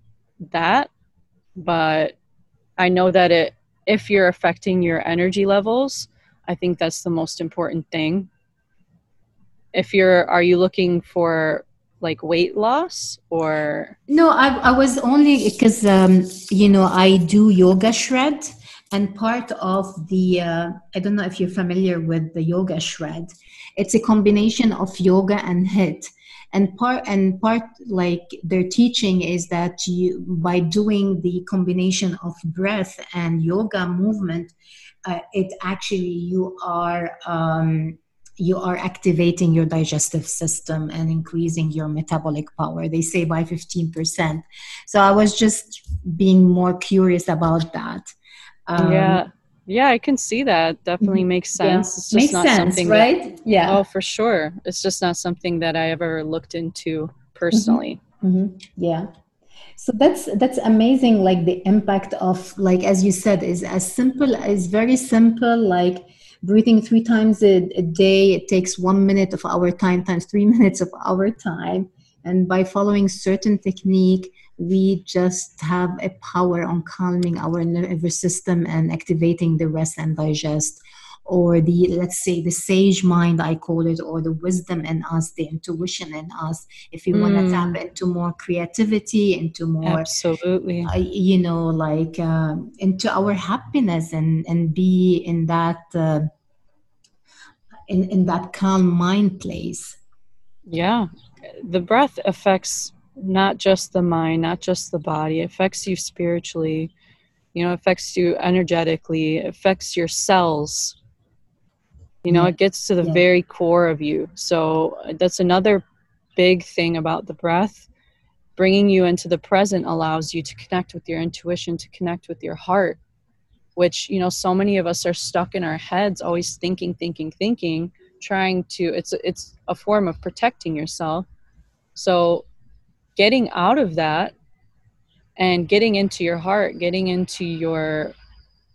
that, 0.53 0.91
but 1.57 2.17
I 2.79 2.89
know 2.89 3.11
that 3.11 3.33
it 3.33 3.55
if 3.87 4.09
you're 4.09 4.29
affecting 4.29 4.83
your 4.83 5.07
energy 5.07 5.47
levels, 5.47 6.09
I 6.49 6.55
think 6.55 6.79
that's 6.79 7.03
the 7.03 7.11
most 7.11 7.41
important 7.41 7.91
thing. 7.91 8.29
If 9.73 9.93
you're, 9.93 10.29
are 10.31 10.43
you 10.43 10.59
looking 10.59 11.01
for 11.01 11.65
like 12.01 12.23
weight 12.23 12.57
loss 12.57 13.19
or? 13.31 13.99
No, 14.09 14.31
I, 14.31 14.49
I 14.59 14.71
was 14.71 14.99
only 14.99 15.49
because, 15.51 15.85
um, 15.87 16.25
you 16.51 16.69
know, 16.69 16.85
I 16.85 17.17
do 17.17 17.51
yoga 17.51 17.93
shred 17.93 18.47
and 18.93 19.15
part 19.15 19.51
of 19.53 20.09
the, 20.09 20.41
uh, 20.41 20.71
I 20.95 20.99
don't 21.01 21.17
know 21.17 21.25
if 21.25 21.41
you're 21.41 21.49
familiar 21.49 22.01
with 22.01 22.35
the 22.35 22.43
yoga 22.43 22.79
shred. 22.79 23.27
It's 23.77 23.95
a 23.95 24.01
combination 24.01 24.73
of 24.73 24.99
yoga 25.01 25.45
and 25.45 25.67
HIIT 25.67 26.07
and 26.55 26.75
part 26.77 27.03
and 27.07 27.41
part 27.41 27.65
like 27.87 28.27
their 28.43 28.63
teaching 28.63 29.23
is 29.23 29.49
that 29.49 29.87
you 29.87 30.25
by 30.27 30.61
doing 30.61 31.21
the 31.21 31.45
combination 31.51 32.17
of 32.23 32.33
breath 32.45 32.99
and 33.13 33.43
yoga 33.43 33.87
movement 33.87 34.53
uh, 35.07 35.21
it 35.33 35.53
actually 35.63 35.99
you 35.99 36.57
are 36.65 37.19
um, 37.27 37.99
you 38.37 38.59
are 38.59 38.77
activating 38.77 39.55
your 39.55 39.65
digestive 39.65 40.27
system 40.27 40.91
and 40.91 41.09
increasing 41.09 41.71
your 41.71 41.89
metabolic 41.89 42.47
power. 42.57 42.89
They 42.89 43.01
say 43.01 43.25
by 43.25 43.45
15% 43.45 44.43
so 44.87 45.01
i 45.01 45.13
was 45.13 45.39
just 45.39 45.81
being 46.17 46.45
more 46.45 46.77
curious 46.77 47.29
about 47.29 47.73
that. 47.73 48.03
Um, 48.67 48.93
yeah. 48.93 49.29
Yeah 49.67 49.89
i 49.89 49.99
can 49.99 50.17
see 50.17 50.43
that. 50.45 50.83
Definitely 50.85 51.21
mm-hmm. 51.21 51.29
makes 51.29 51.51
sense. 51.51 51.87
Yeah. 51.89 51.99
it's 51.99 52.11
just 52.11 52.15
makes 52.15 52.33
not 52.33 52.47
sense, 52.47 52.59
something 52.59 52.89
right? 52.89 53.37
That, 53.37 53.47
yeah. 53.47 53.77
Oh 53.77 53.85
for 53.85 54.01
sure. 54.01 54.53
It's 54.65 54.83
just 54.83 55.01
not 55.03 55.17
something 55.17 55.59
that 55.61 55.77
i 55.77 55.91
ever 55.91 56.25
looked 56.25 56.55
into 56.55 57.11
personally. 57.35 57.95
Mm-hmm. 57.97 58.05
Mm-hmm. 58.27 58.57
yeah 58.77 59.07
so 59.77 59.93
that's 59.97 60.29
that's 60.37 60.59
amazing 60.59 61.23
like 61.23 61.45
the 61.45 61.63
impact 61.67 62.15
of 62.15 62.57
like 62.59 62.85
as 62.85 63.05
you 63.05 63.13
said 63.13 63.43
is 63.43 63.63
as 63.63 63.91
simple 63.91 64.37
as 64.37 64.67
very 64.67 64.97
simple 64.97 65.57
like 65.57 66.05
breathing 66.45 66.83
three 66.83 67.03
times 67.03 67.43
a, 67.43 67.69
a, 67.75 67.83
day 67.83 68.35
it 68.35 68.49
takes 68.49 68.79
one 68.79 69.07
minute 69.07 69.33
of 69.33 69.45
our 69.47 69.71
time 69.71 70.05
times 70.05 70.27
three 70.27 70.45
minutes 70.55 70.81
of 70.81 70.91
our 71.05 71.31
time. 71.31 71.89
And 72.27 72.49
by 72.49 72.65
following 72.65 73.09
certain 73.09 73.59
technique 73.59 74.33
we 74.57 75.03
just 75.05 75.61
have 75.61 75.91
a 76.01 76.11
power 76.33 76.63
on 76.63 76.83
calming 76.83 77.39
our 77.39 77.65
nervous 77.65 78.21
system 78.21 78.67
and 78.67 78.93
activating 78.93 79.57
the 79.57 79.69
rest 79.69 79.99
and 79.99 80.17
digest 80.17 80.81
or 81.25 81.61
the 81.61 81.89
let's 81.89 82.23
say 82.23 82.43
the 82.43 82.51
sage 82.51 83.03
mind 83.03 83.41
i 83.41 83.55
call 83.55 83.87
it 83.87 84.01
or 84.01 84.21
the 84.21 84.33
wisdom 84.33 84.85
in 84.85 85.03
us 85.11 85.33
the 85.33 85.45
intuition 85.45 86.15
in 86.15 86.29
us 86.41 86.67
if 86.93 87.07
you 87.07 87.15
mm. 87.15 87.23
want 87.23 87.35
to 87.35 87.51
tap 87.51 87.75
into 87.77 88.07
more 88.07 88.33
creativity 88.35 89.33
into 89.35 89.67
more 89.67 90.01
absolutely 90.01 90.85
uh, 90.85 90.97
you 90.97 91.39
know 91.39 91.67
like 91.67 92.19
uh, 92.19 92.55
into 92.79 93.11
our 93.11 93.33
happiness 93.33 94.13
and 94.13 94.45
and 94.47 94.75
be 94.75 95.23
in 95.25 95.47
that 95.47 95.79
uh, 95.95 96.21
in, 97.89 98.11
in 98.11 98.27
that 98.27 98.53
calm 98.53 98.87
mind 98.87 99.41
place. 99.41 99.97
Yeah. 100.65 101.07
The 101.69 101.81
breath 101.81 102.19
affects 102.25 102.93
not 103.17 103.59
just 103.59 103.93
the 103.93 104.03
mind, 104.03 104.43
not 104.43 104.61
just 104.61 104.91
the 104.91 104.99
body, 104.99 105.41
it 105.41 105.45
affects 105.45 105.87
you 105.87 105.95
spiritually, 105.95 106.91
you 107.53 107.65
know, 107.65 107.73
affects 107.73 108.17
you 108.17 108.37
energetically, 108.37 109.39
affects 109.39 109.97
your 109.97 110.09
cells. 110.09 111.01
You 112.25 112.33
know, 112.33 112.47
it 112.47 112.57
gets 112.57 112.87
to 112.87 112.95
the 112.95 113.05
yeah. 113.05 113.13
very 113.13 113.43
core 113.43 113.87
of 113.89 114.01
you. 114.01 114.29
So 114.35 114.99
uh, 115.05 115.13
that's 115.19 115.41
another 115.41 115.85
big 116.37 116.65
thing 116.65 116.97
about 116.97 117.27
the 117.27 117.35
breath. 117.35 117.89
Bringing 118.57 118.89
you 118.89 119.05
into 119.05 119.29
the 119.29 119.39
present 119.39 119.85
allows 119.85 120.33
you 120.33 120.43
to 120.43 120.55
connect 120.57 120.95
with 120.95 121.09
your 121.09 121.21
intuition, 121.21 121.77
to 121.77 121.89
connect 121.91 122.29
with 122.29 122.43
your 122.43 122.55
heart, 122.55 122.99
which, 123.75 124.09
you 124.09 124.19
know, 124.19 124.31
so 124.31 124.55
many 124.55 124.79
of 124.79 124.87
us 124.87 125.05
are 125.05 125.13
stuck 125.13 125.55
in 125.55 125.65
our 125.65 125.77
heads, 125.77 126.23
always 126.23 126.57
thinking, 126.57 126.95
thinking, 126.95 127.31
thinking, 127.31 127.93
trying 128.23 128.65
to, 128.65 128.85
it's, 128.95 129.13
it's 129.25 129.55
a 129.69 129.75
form 129.75 130.09
of 130.09 130.21
protecting 130.23 130.75
yourself. 130.75 131.27
So 131.93 132.47
getting 133.17 133.51
out 133.51 133.79
of 133.79 133.97
that 133.97 134.35
and 135.37 135.69
getting 135.69 135.97
into 135.97 136.25
your 136.25 136.39
heart, 136.39 136.79
getting 136.79 137.09
into 137.09 137.45
your 137.45 138.15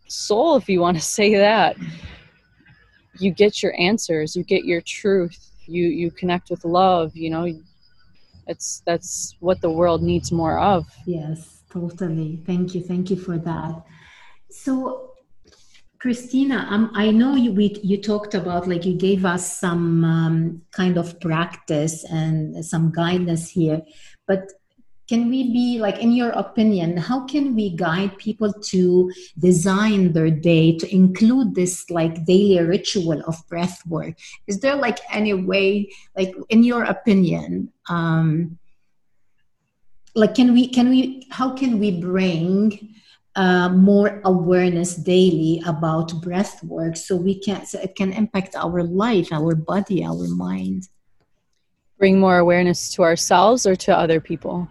soul, 0.08 0.56
if 0.58 0.70
you 0.70 0.82
want 0.82 0.98
to 0.98 1.04
say 1.18 1.36
that, 1.36 1.78
you 3.20 3.32
get 3.32 3.62
your 3.62 3.74
answers, 3.80 4.36
you 4.36 4.44
get 4.44 4.66
your 4.66 4.82
truth, 4.82 5.52
you 5.66 5.88
you 5.88 6.12
connect 6.12 6.50
with 6.50 6.66
love. 6.66 7.16
You 7.16 7.30
know, 7.30 7.54
it's 8.48 8.82
that's 8.86 9.36
what 9.40 9.62
the 9.62 9.70
world 9.70 10.02
needs 10.02 10.32
more 10.32 10.60
of. 10.60 10.86
Yes, 11.06 11.64
totally. 11.70 12.42
Thank 12.46 12.76
you, 12.76 12.82
thank 12.82 13.10
you 13.10 13.18
for 13.18 13.38
that. 13.38 13.84
So. 14.50 15.06
Christina, 16.02 16.66
um, 16.70 16.92
I 16.94 17.12
know 17.12 17.36
you 17.36 17.52
we, 17.52 17.78
you 17.84 18.02
talked 18.02 18.34
about 18.34 18.70
like 18.70 18.86
you 18.86 18.96
gave 18.96 19.26
us 19.26 19.60
some 19.60 20.06
um, 20.06 20.62
kind 20.72 20.98
of 20.98 21.20
practice 21.20 22.06
and 22.06 22.66
some 22.66 22.90
guidance 22.94 23.50
here, 23.50 23.82
but 24.26 24.50
can 25.10 25.28
we 25.28 25.52
be 25.52 25.80
like 25.80 25.98
in 25.98 26.12
your 26.12 26.30
opinion 26.38 26.96
how 26.96 27.26
can 27.26 27.56
we 27.56 27.76
guide 27.76 28.16
people 28.20 28.54
to 28.54 29.12
design 29.40 30.14
their 30.14 30.30
day 30.30 30.78
to 30.78 30.86
include 30.94 31.56
this 31.56 31.90
like 31.90 32.24
daily 32.26 32.62
ritual 32.64 33.20
of 33.26 33.36
breath 33.50 33.82
work? 33.88 34.14
Is 34.46 34.60
there 34.60 34.76
like 34.76 35.00
any 35.12 35.34
way 35.34 35.90
like 36.16 36.36
in 36.50 36.64
your 36.64 36.84
opinion 36.84 37.74
um 37.90 38.60
like 40.14 40.36
can 40.36 40.54
we 40.54 40.68
can 40.68 40.90
we 40.90 41.26
how 41.32 41.56
can 41.58 41.80
we 41.80 42.00
bring 42.00 42.94
uh, 43.36 43.70
more 43.70 44.22
awareness 44.26 44.96
daily 44.96 45.62
about 45.66 46.22
breath 46.22 46.64
work 46.64 46.96
so 46.96 47.16
we 47.16 47.40
can 47.40 47.66
so 47.66 47.80
it 47.80 47.96
can 47.96 48.12
impact 48.14 48.56
our 48.56 48.84
life 48.84 49.30
our 49.32 49.56
body 49.56 50.06
our 50.06 50.28
mind? 50.28 50.88
Bring 51.98 52.20
more 52.20 52.38
awareness 52.38 52.92
to 52.94 53.02
ourselves 53.02 53.66
or 53.66 53.76
to 53.76 53.98
other 53.98 54.20
people 54.22 54.70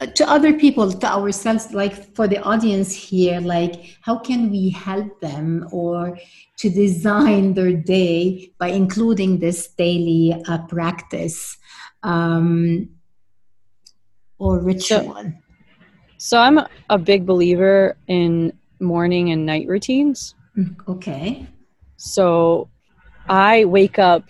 to 0.00 0.28
other 0.28 0.52
people 0.52 0.92
to 0.92 1.06
ourselves 1.06 1.72
like 1.72 2.14
for 2.14 2.28
the 2.28 2.38
audience 2.42 2.92
here 2.92 3.40
like 3.40 3.96
how 4.02 4.18
can 4.18 4.50
we 4.50 4.68
help 4.68 5.20
them 5.20 5.66
or 5.72 6.18
to 6.58 6.68
design 6.68 7.54
their 7.54 7.72
day 7.72 8.50
by 8.58 8.68
including 8.68 9.38
this 9.38 9.68
daily 9.68 10.34
uh, 10.48 10.58
practice 10.66 11.56
um, 12.02 12.88
or 14.38 14.60
ritual? 14.60 15.14
So, 15.14 15.32
so 16.18 16.38
i'm 16.40 16.60
a 16.90 16.98
big 16.98 17.24
believer 17.24 17.96
in 18.06 18.52
morning 18.80 19.30
and 19.30 19.46
night 19.46 19.66
routines. 19.66 20.34
Mm, 20.58 20.76
okay. 20.88 21.46
So 21.96 22.68
i 23.30 23.64
wake 23.64 23.98
up 23.98 24.24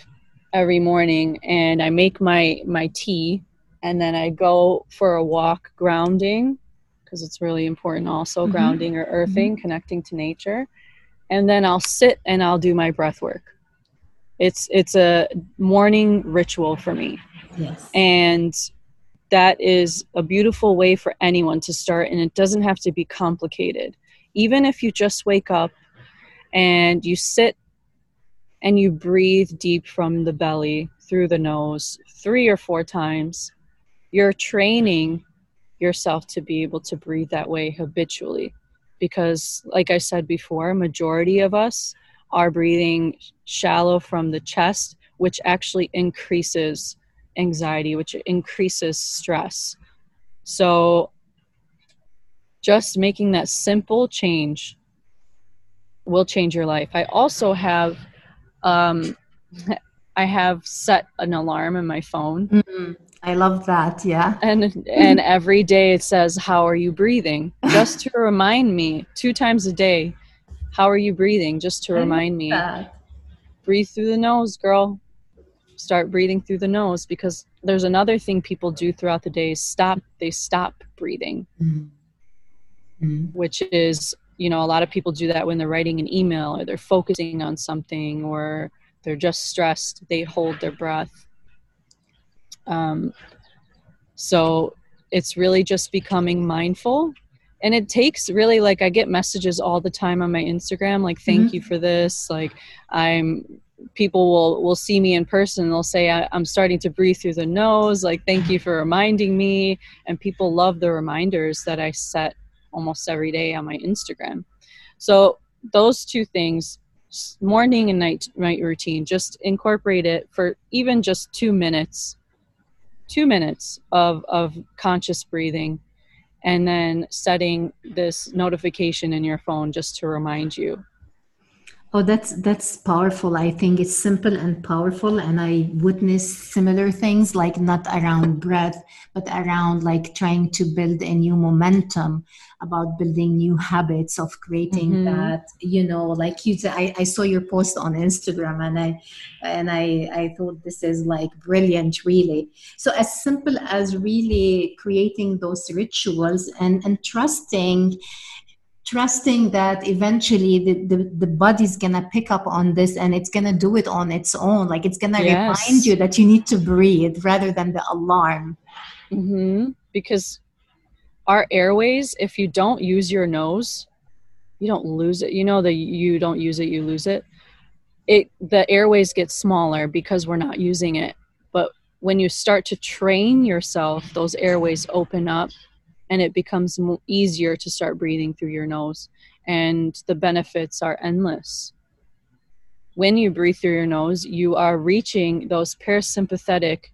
every 0.52 0.79
morning 0.79 1.38
and 1.42 1.83
i 1.83 1.90
make 1.90 2.20
my 2.20 2.62
my 2.66 2.88
tea 2.94 3.42
and 3.87 4.01
then 4.01 4.16
I 4.16 4.31
go 4.31 4.85
for 4.90 5.14
a 5.14 5.25
walk 5.25 5.70
grounding 5.77 6.59
because 7.05 7.22
it's 7.22 7.40
really 7.40 7.66
important 7.66 8.09
also 8.09 8.42
mm-hmm. 8.42 8.51
grounding 8.51 8.96
or 8.96 9.05
earthing, 9.05 9.53
mm-hmm. 9.53 9.62
connecting 9.62 10.03
to 10.03 10.16
nature. 10.16 10.66
And 11.31 11.49
then 11.49 11.64
I'll 11.64 11.79
sit 11.79 12.18
and 12.27 12.42
I'll 12.42 12.59
do 12.59 12.75
my 12.75 12.90
breath 12.90 13.22
work. 13.22 13.44
It's 14.40 14.66
it's 14.72 14.96
a 14.96 15.29
morning 15.59 16.22
ritual 16.22 16.75
for 16.77 16.96
me. 16.96 17.20
Yes. 17.57 17.88
And 17.94 18.53
that 19.31 19.61
is 19.61 20.05
a 20.16 20.22
beautiful 20.22 20.75
way 20.75 20.96
for 20.96 21.14
anyone 21.20 21.61
to 21.61 21.72
start 21.72 22.11
and 22.11 22.18
it 22.18 22.35
doesn't 22.35 22.62
have 22.62 22.81
to 22.81 22.90
be 22.90 23.05
complicated. 23.05 23.96
Even 24.35 24.64
if 24.64 24.83
you 24.83 24.90
just 24.90 25.27
wake 25.27 25.53
up 25.53 25.70
and 26.53 27.05
you 27.05 27.14
sit 27.14 27.57
and 28.62 28.81
you 28.81 28.90
breathe 28.90 29.51
deep 29.59 29.87
from 29.87 30.25
the 30.25 30.33
belly 30.33 30.90
through 31.09 31.29
the 31.29 31.38
nose 31.38 32.01
3 32.20 32.49
or 32.49 32.57
4 32.57 32.83
times 32.83 33.53
you're 34.16 34.33
training 34.33 35.22
yourself 35.79 36.26
to 36.26 36.40
be 36.40 36.62
able 36.62 36.81
to 36.81 36.96
breathe 36.96 37.29
that 37.29 37.46
way 37.46 37.70
habitually. 37.70 38.55
Because 38.98 39.62
like 39.66 39.90
i 39.90 39.98
said 39.98 40.26
before 40.26 40.72
majority 40.72 41.40
of 41.40 41.52
us 41.52 41.94
are 42.31 42.50
breathing 42.50 43.14
shallow 43.44 43.98
from 44.00 44.31
the 44.31 44.40
chest 44.40 44.96
which 45.18 45.38
actually 45.44 45.90
increases 45.92 46.96
anxiety 47.37 47.94
which 47.94 48.14
increases 48.24 48.98
stress. 48.98 49.76
So 50.44 51.11
just 52.62 52.96
making 52.96 53.33
that 53.33 53.50
simple 53.50 54.09
change 54.09 54.79
will 56.07 56.24
change 56.24 56.55
your 56.55 56.64
life. 56.64 56.88
I 56.94 57.05
also 57.05 57.52
have 57.52 57.98
um, 58.62 59.14
i 60.16 60.24
have 60.24 60.66
set 60.66 61.05
an 61.18 61.35
alarm 61.35 61.76
in 61.76 61.87
my 61.87 62.00
phone. 62.00 62.48
Mm-hmm. 62.48 62.92
I 63.22 63.35
love 63.35 63.66
that. 63.66 64.05
Yeah. 64.05 64.38
And 64.42 64.87
and 64.88 65.20
every 65.20 65.62
day 65.62 65.92
it 65.92 66.02
says, 66.02 66.37
"How 66.37 66.66
are 66.66 66.76
you 66.76 66.92
breathing?" 66.92 67.52
Just 67.68 68.00
to 68.00 68.11
remind 68.14 68.74
me 68.74 69.07
two 69.14 69.33
times 69.33 69.66
a 69.66 69.72
day. 69.72 70.14
How 70.72 70.88
are 70.90 70.98
you 70.98 71.14
breathing? 71.14 71.59
Just 71.59 71.85
to 71.85 71.94
remind 71.94 72.37
me. 72.37 72.52
Breathe 73.64 73.88
through 73.88 74.11
the 74.11 74.16
nose, 74.16 74.57
girl. 74.57 75.00
Start 75.76 76.11
breathing 76.11 76.40
through 76.40 76.59
the 76.59 76.68
nose 76.68 77.05
because 77.05 77.46
there's 77.62 77.85
another 77.85 78.18
thing 78.18 78.40
people 78.40 78.70
do 78.70 78.92
throughout 78.92 79.22
the 79.22 79.31
day. 79.31 79.55
Stop. 79.55 80.00
They 80.20 80.31
stop 80.31 80.85
breathing, 80.96 81.46
mm-hmm. 81.61 83.05
mm-hmm. 83.05 83.38
which 83.38 83.62
is 83.72 84.14
you 84.37 84.50
know 84.50 84.62
a 84.62 84.66
lot 84.66 84.83
of 84.83 84.90
people 84.90 85.12
do 85.12 85.26
that 85.33 85.46
when 85.46 85.59
they're 85.59 85.68
writing 85.68 85.98
an 85.98 86.12
email 86.12 86.57
or 86.59 86.64
they're 86.64 86.76
focusing 86.76 87.42
on 87.42 87.57
something 87.57 88.24
or 88.24 88.70
they're 89.02 89.16
just 89.16 89.46
stressed. 89.46 90.02
They 90.09 90.22
hold 90.22 90.61
their 90.61 90.72
breath 90.72 91.25
um, 92.66 93.12
so 94.14 94.74
it's 95.11 95.37
really 95.37 95.62
just 95.62 95.92
becoming 95.92 96.46
mindful. 96.46 97.12
And 97.62 97.74
it 97.74 97.88
takes 97.88 98.29
really 98.29 98.61
like 98.61 98.83
I 98.83 98.88
get 98.88 99.09
messages 99.09 99.61
all 99.61 99.81
the 99.81 99.90
time 99.90 100.20
on 100.20 100.31
my 100.31 100.42
Instagram, 100.42 101.02
like, 101.02 101.20
thank 101.20 101.46
mm-hmm. 101.46 101.55
you 101.55 101.62
for 101.62 101.79
this. 101.79 102.29
Like, 102.29 102.52
I'm 102.90 103.61
people 103.94 104.31
will 104.31 104.62
will 104.62 104.76
see 104.76 105.00
me 105.00 105.14
in 105.14 105.24
person 105.24 105.68
they'll 105.68 105.83
say 105.83 106.11
I, 106.11 106.29
am 106.33 106.44
starting 106.44 106.79
to 106.81 106.90
breathe 106.90 107.18
through 107.18 107.35
the 107.35 107.46
nose 107.46 108.02
like 108.02 108.24
thank 108.26 108.48
you 108.48 108.59
for 108.59 108.79
reminding 108.79 109.37
me 109.37 109.79
and 110.07 110.18
people 110.18 110.55
love 110.55 110.81
the 110.81 110.90
reminders 110.90 111.62
that 111.64 111.79
i 111.79 111.90
set 111.90 112.35
almost 112.72 113.09
every 113.09 113.31
day 113.31 113.55
on 113.55 113.64
my 113.64 113.76
instagram 113.79 114.44
so 114.98 115.38
those 115.72 116.05
two 116.05 116.24
things 116.24 116.79
morning 117.40 117.90
and 117.90 117.98
night 117.98 118.29
night 118.37 118.61
routine 118.62 119.05
just 119.05 119.37
incorporate 119.42 120.07
it 120.07 120.29
for 120.31 120.57
even 120.70 121.02
just 121.02 121.33
two 121.33 121.52
minutes 121.52 122.16
two 123.09 123.27
minutes 123.27 123.81
of, 123.92 124.25
of 124.29 124.57
conscious 124.77 125.25
breathing 125.25 125.79
and 126.45 126.66
then 126.66 127.07
setting 127.11 127.73
this 127.85 128.33
notification 128.33 129.12
in 129.12 129.25
your 129.25 129.38
phone 129.38 129.73
just 129.73 129.97
to 129.97 130.07
remind 130.07 130.57
you 130.57 130.85
Oh, 131.96 132.02
that's 132.02 132.32
that's 132.42 132.76
powerful. 132.76 133.38
I 133.38 133.50
think 133.50 133.80
it's 133.80 133.96
simple 133.96 134.37
and 134.37 134.62
powerful, 134.62 135.18
and 135.18 135.40
I 135.40 135.70
witness 135.72 136.28
similar 136.28 136.90
things 136.90 137.35
like 137.35 137.59
not 137.59 137.87
around 137.87 138.38
breath, 138.38 138.76
but 139.14 139.26
around 139.30 139.82
like 139.82 140.14
trying 140.14 140.50
to 140.50 140.66
build 140.66 141.00
a 141.02 141.14
new 141.14 141.35
momentum 141.35 142.26
about 142.61 142.98
building 142.98 143.38
new 143.38 143.56
habits 143.56 144.18
of 144.18 144.38
creating 144.42 144.90
mm-hmm. 144.90 145.04
that. 145.06 145.46
You 145.61 145.85
know, 145.85 146.09
like 146.09 146.44
you, 146.44 146.59
I, 146.66 146.92
I 146.98 147.04
saw 147.04 147.22
your 147.22 147.40
post 147.40 147.78
on 147.78 147.94
Instagram, 147.94 148.62
and 148.62 148.78
I 148.78 149.00
and 149.40 149.70
I 149.70 150.11
I 150.12 150.35
thought 150.37 150.62
this 150.64 150.82
is 150.82 151.06
like 151.06 151.30
brilliant, 151.46 152.04
really. 152.04 152.50
So 152.76 152.92
as 152.92 153.22
simple 153.22 153.59
as 153.61 153.96
really 153.96 154.76
creating 154.78 155.38
those 155.38 155.72
rituals 155.72 156.52
and 156.61 156.85
and 156.85 157.02
trusting 157.02 157.98
trusting 158.87 159.51
that 159.51 159.87
eventually 159.87 160.64
the, 160.64 160.75
the, 160.87 161.11
the 161.18 161.27
body's 161.27 161.77
gonna 161.77 162.09
pick 162.12 162.31
up 162.31 162.46
on 162.46 162.75
this 162.75 162.96
and 162.96 163.14
it's 163.14 163.29
gonna 163.29 163.53
do 163.53 163.77
it 163.77 163.88
on 163.88 164.12
its 164.12 164.35
own 164.35 164.68
like 164.68 164.87
it's 164.87 164.99
gonna 164.99 165.22
yes. 165.22 165.68
remind 165.68 165.85
you 165.85 165.96
that 165.96 166.16
you 166.16 166.27
need 166.27 166.46
to 166.46 166.57
breathe 166.57 167.25
rather 167.25 167.51
than 167.51 167.72
the 167.72 167.83
alarm 167.90 168.57
mm-hmm. 169.11 169.70
because 169.92 170.40
our 171.27 171.46
airways 171.51 172.14
if 172.20 172.38
you 172.38 172.46
don't 172.46 172.81
use 172.81 173.11
your 173.11 173.27
nose 173.27 173.88
you 174.61 174.68
don't 174.68 174.85
lose 174.85 175.22
it 175.22 175.33
you 175.33 175.44
know 175.44 175.61
that 175.61 175.72
you 175.72 176.18
don't 176.18 176.40
use 176.40 176.61
it 176.61 176.68
you 176.68 176.83
lose 176.83 177.09
it 177.09 177.25
it 178.07 178.31
the 178.40 178.68
airways 178.70 179.12
get 179.12 179.31
smaller 179.31 179.88
because 179.88 180.27
we're 180.27 180.37
not 180.37 180.59
using 180.59 180.96
it. 180.96 181.16
But 181.53 181.72
when 182.01 182.20
you 182.20 182.29
start 182.29 182.64
to 182.66 182.77
train 182.77 183.44
yourself, 183.44 184.12
those 184.12 184.35
airways 184.37 184.87
open 184.90 185.29
up 185.29 185.51
and 186.11 186.23
it 186.23 186.33
becomes 186.33 186.79
easier 187.07 187.57
to 187.57 187.71
start 187.71 187.99
breathing 187.99 188.35
through 188.35 188.51
your 188.51 188.66
nose 188.66 189.09
and 189.47 190.03
the 190.07 190.14
benefits 190.14 190.83
are 190.83 190.99
endless. 191.03 191.73
When 192.95 193.16
you 193.16 193.31
breathe 193.31 193.57
through 193.57 193.75
your 193.75 193.87
nose 193.87 194.25
you 194.25 194.57
are 194.57 194.79
reaching 194.79 195.49
those 195.49 195.75
parasympathetic 195.75 196.87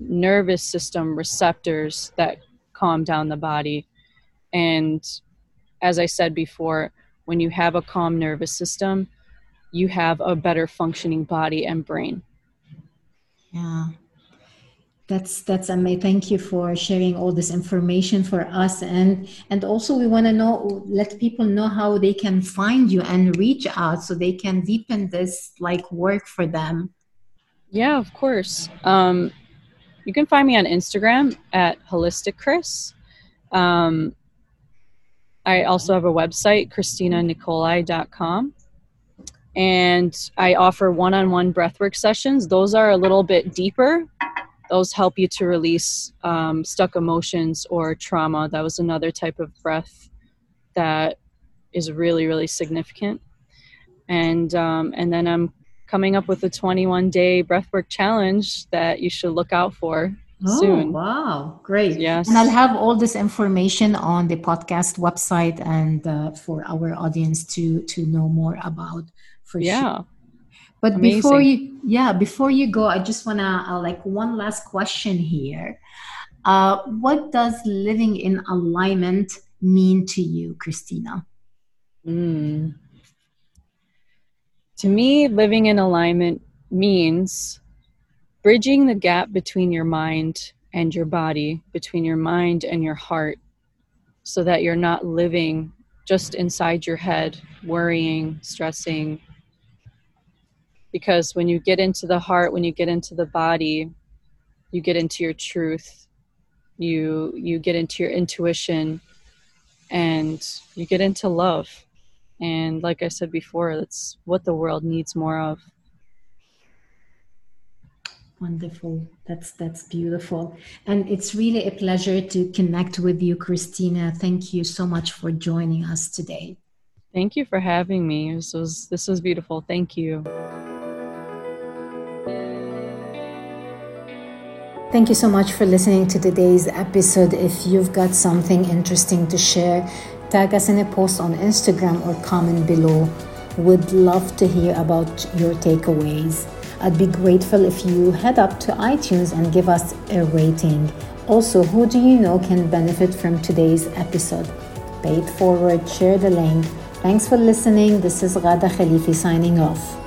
nervous 0.00 0.62
system 0.62 1.16
receptors 1.16 2.12
that 2.16 2.38
calm 2.72 3.04
down 3.04 3.28
the 3.28 3.36
body. 3.36 3.86
And 4.52 5.04
as 5.80 5.98
i 5.98 6.06
said 6.06 6.34
before 6.34 6.92
when 7.26 7.38
you 7.38 7.50
have 7.50 7.76
a 7.76 7.82
calm 7.82 8.18
nervous 8.18 8.50
system 8.50 9.06
you 9.70 9.86
have 9.86 10.20
a 10.20 10.34
better 10.34 10.66
functioning 10.66 11.24
body 11.24 11.66
and 11.66 11.84
brain. 11.84 12.22
Yeah 13.52 13.88
that's 15.08 15.40
that's 15.42 15.70
amazing 15.70 16.00
thank 16.00 16.30
you 16.30 16.38
for 16.38 16.76
sharing 16.76 17.16
all 17.16 17.32
this 17.32 17.50
information 17.50 18.22
for 18.22 18.42
us. 18.48 18.82
And 18.82 19.28
and 19.50 19.64
also 19.64 19.96
we 19.96 20.06
want 20.06 20.26
to 20.26 20.32
know 20.32 20.82
let 20.86 21.18
people 21.18 21.46
know 21.46 21.66
how 21.66 21.96
they 21.98 22.12
can 22.12 22.42
find 22.42 22.92
you 22.92 23.00
and 23.02 23.36
reach 23.36 23.66
out 23.74 24.02
so 24.02 24.14
they 24.14 24.32
can 24.32 24.60
deepen 24.60 25.08
this 25.08 25.52
like 25.60 25.90
work 25.90 26.26
for 26.26 26.46
them. 26.46 26.92
Yeah 27.70 27.98
of 27.98 28.12
course. 28.12 28.68
Um, 28.84 29.32
you 30.04 30.12
can 30.12 30.24
find 30.24 30.46
me 30.46 30.56
on 30.56 30.64
instagram 30.64 31.36
at 31.52 31.76
holistic 31.86 32.38
chris 32.38 32.94
um, 33.52 34.14
i 35.44 35.64
also 35.64 35.92
have 35.92 36.06
a 36.06 36.12
website 36.12 36.72
christinanicolai.com 36.72 38.54
and 39.54 40.30
i 40.38 40.54
offer 40.54 40.90
one-on-one 40.90 41.52
breathwork 41.52 41.94
sessions. 41.94 42.48
Those 42.48 42.74
are 42.74 42.90
a 42.90 42.96
little 42.96 43.22
bit 43.22 43.54
deeper 43.54 44.06
those 44.68 44.92
help 44.92 45.18
you 45.18 45.28
to 45.28 45.46
release 45.46 46.12
um, 46.24 46.64
stuck 46.64 46.96
emotions 46.96 47.66
or 47.70 47.94
trauma. 47.94 48.48
That 48.48 48.62
was 48.62 48.78
another 48.78 49.10
type 49.10 49.38
of 49.38 49.50
breath 49.62 50.10
that 50.74 51.18
is 51.72 51.90
really, 51.90 52.26
really 52.26 52.46
significant. 52.46 53.20
And 54.08 54.54
um, 54.54 54.94
and 54.96 55.12
then 55.12 55.26
I'm 55.26 55.52
coming 55.86 56.16
up 56.16 56.28
with 56.28 56.42
a 56.44 56.50
21 56.50 57.10
day 57.10 57.42
breathwork 57.42 57.88
challenge 57.88 58.68
that 58.70 59.00
you 59.00 59.10
should 59.10 59.32
look 59.32 59.52
out 59.52 59.74
for 59.74 60.14
oh, 60.46 60.60
soon. 60.60 60.92
Wow, 60.92 61.60
great. 61.62 61.98
Yes. 61.98 62.28
And 62.28 62.36
I'll 62.38 62.48
have 62.48 62.76
all 62.76 62.94
this 62.94 63.16
information 63.16 63.94
on 63.94 64.28
the 64.28 64.36
podcast 64.36 64.98
website 64.98 65.60
and 65.66 66.06
uh, 66.06 66.32
for 66.32 66.64
our 66.66 66.94
audience 66.94 67.44
to 67.54 67.82
to 67.82 68.06
know 68.06 68.28
more 68.28 68.58
about 68.62 69.04
for 69.44 69.60
yeah. 69.60 69.80
sure. 69.80 70.06
But 70.80 70.94
Amazing. 70.94 71.18
before 71.18 71.40
you, 71.40 71.80
yeah, 71.84 72.12
before 72.12 72.50
you 72.50 72.70
go, 72.70 72.86
I 72.86 72.98
just 72.98 73.26
wanna 73.26 73.66
uh, 73.68 73.80
like 73.80 74.04
one 74.04 74.36
last 74.36 74.64
question 74.64 75.16
here. 75.18 75.80
Uh, 76.44 76.82
what 76.84 77.32
does 77.32 77.54
living 77.64 78.16
in 78.16 78.40
alignment 78.48 79.32
mean 79.60 80.06
to 80.06 80.22
you, 80.22 80.54
Christina? 80.58 81.26
Mm. 82.06 82.74
To 84.78 84.88
me, 84.88 85.26
living 85.26 85.66
in 85.66 85.78
alignment 85.78 86.40
means 86.70 87.60
bridging 88.42 88.86
the 88.86 88.94
gap 88.94 89.32
between 89.32 89.72
your 89.72 89.84
mind 89.84 90.52
and 90.72 90.94
your 90.94 91.04
body, 91.04 91.62
between 91.72 92.04
your 92.04 92.16
mind 92.16 92.64
and 92.64 92.84
your 92.84 92.94
heart, 92.94 93.38
so 94.22 94.44
that 94.44 94.62
you're 94.62 94.76
not 94.76 95.04
living 95.04 95.72
just 96.06 96.34
inside 96.34 96.86
your 96.86 96.96
head, 96.96 97.38
worrying, 97.64 98.38
stressing, 98.40 99.20
because 100.92 101.34
when 101.34 101.48
you 101.48 101.58
get 101.58 101.78
into 101.78 102.06
the 102.06 102.18
heart 102.18 102.52
when 102.52 102.64
you 102.64 102.72
get 102.72 102.88
into 102.88 103.14
the 103.14 103.26
body 103.26 103.90
you 104.70 104.80
get 104.80 104.96
into 104.96 105.22
your 105.22 105.32
truth. 105.32 106.06
You 106.76 107.32
you 107.34 107.58
get 107.58 107.74
into 107.74 108.02
your 108.02 108.12
intuition 108.12 109.00
and 109.90 110.46
you 110.74 110.86
get 110.86 111.00
into 111.00 111.28
love. 111.28 111.84
And 112.40 112.82
like 112.82 113.02
i 113.02 113.08
said 113.08 113.32
before 113.32 113.76
that's 113.76 114.16
what 114.24 114.44
the 114.44 114.54
world 114.54 114.84
needs 114.84 115.16
more 115.16 115.40
of. 115.40 115.58
Wonderful. 118.40 119.08
That's 119.26 119.50
that's 119.52 119.82
beautiful. 119.88 120.56
And 120.86 121.08
it's 121.08 121.34
really 121.34 121.66
a 121.66 121.72
pleasure 121.72 122.20
to 122.20 122.52
connect 122.52 123.00
with 123.00 123.20
you 123.20 123.34
christina. 123.34 124.12
Thank 124.14 124.54
you 124.54 124.62
so 124.62 124.86
much 124.86 125.10
for 125.12 125.32
joining 125.32 125.84
us 125.84 126.08
today 126.08 126.58
thank 127.18 127.34
you 127.34 127.44
for 127.44 127.58
having 127.58 128.06
me 128.06 128.32
this 128.32 128.54
was 128.54 128.86
this 128.90 129.08
was 129.08 129.20
beautiful 129.20 129.64
thank 129.72 129.96
you 129.96 130.22
Thank 134.92 135.10
you 135.10 135.14
so 135.14 135.28
much 135.28 135.52
for 135.52 135.66
listening 135.66 136.06
to 136.08 136.18
today's 136.18 136.66
episode. 136.66 137.34
If 137.34 137.66
you've 137.66 137.92
got 137.92 138.14
something 138.14 138.64
interesting 138.64 139.28
to 139.28 139.36
share, 139.36 139.86
tag 140.30 140.54
us 140.54 140.70
in 140.70 140.78
a 140.78 140.86
post 140.86 141.20
on 141.20 141.34
Instagram 141.34 141.96
or 142.06 142.14
comment 142.24 142.66
below. 142.66 143.06
Would 143.58 143.92
love 143.92 144.34
to 144.38 144.48
hear 144.48 144.74
about 144.76 145.12
your 145.36 145.52
takeaways. 145.66 146.48
I'd 146.80 146.96
be 146.96 147.06
grateful 147.06 147.66
if 147.66 147.84
you 147.84 148.12
head 148.12 148.38
up 148.38 148.58
to 148.60 148.72
iTunes 148.92 149.36
and 149.36 149.52
give 149.52 149.68
us 149.68 149.92
a 150.10 150.24
rating. 150.24 150.90
Also, 151.26 151.62
who 151.64 151.86
do 151.86 151.98
you 151.98 152.18
know 152.18 152.38
can 152.38 152.70
benefit 152.70 153.14
from 153.14 153.42
today's 153.42 153.88
episode? 153.88 154.48
Pay 155.02 155.16
it 155.16 155.30
forward, 155.38 155.86
share 155.86 156.16
the 156.16 156.30
link. 156.30 156.64
Thanks 157.00 157.28
for 157.28 157.36
listening. 157.36 158.00
This 158.00 158.24
is 158.24 158.34
Ghada 158.34 158.68
Khalifi 158.68 159.14
signing 159.14 159.60
off. 159.60 159.97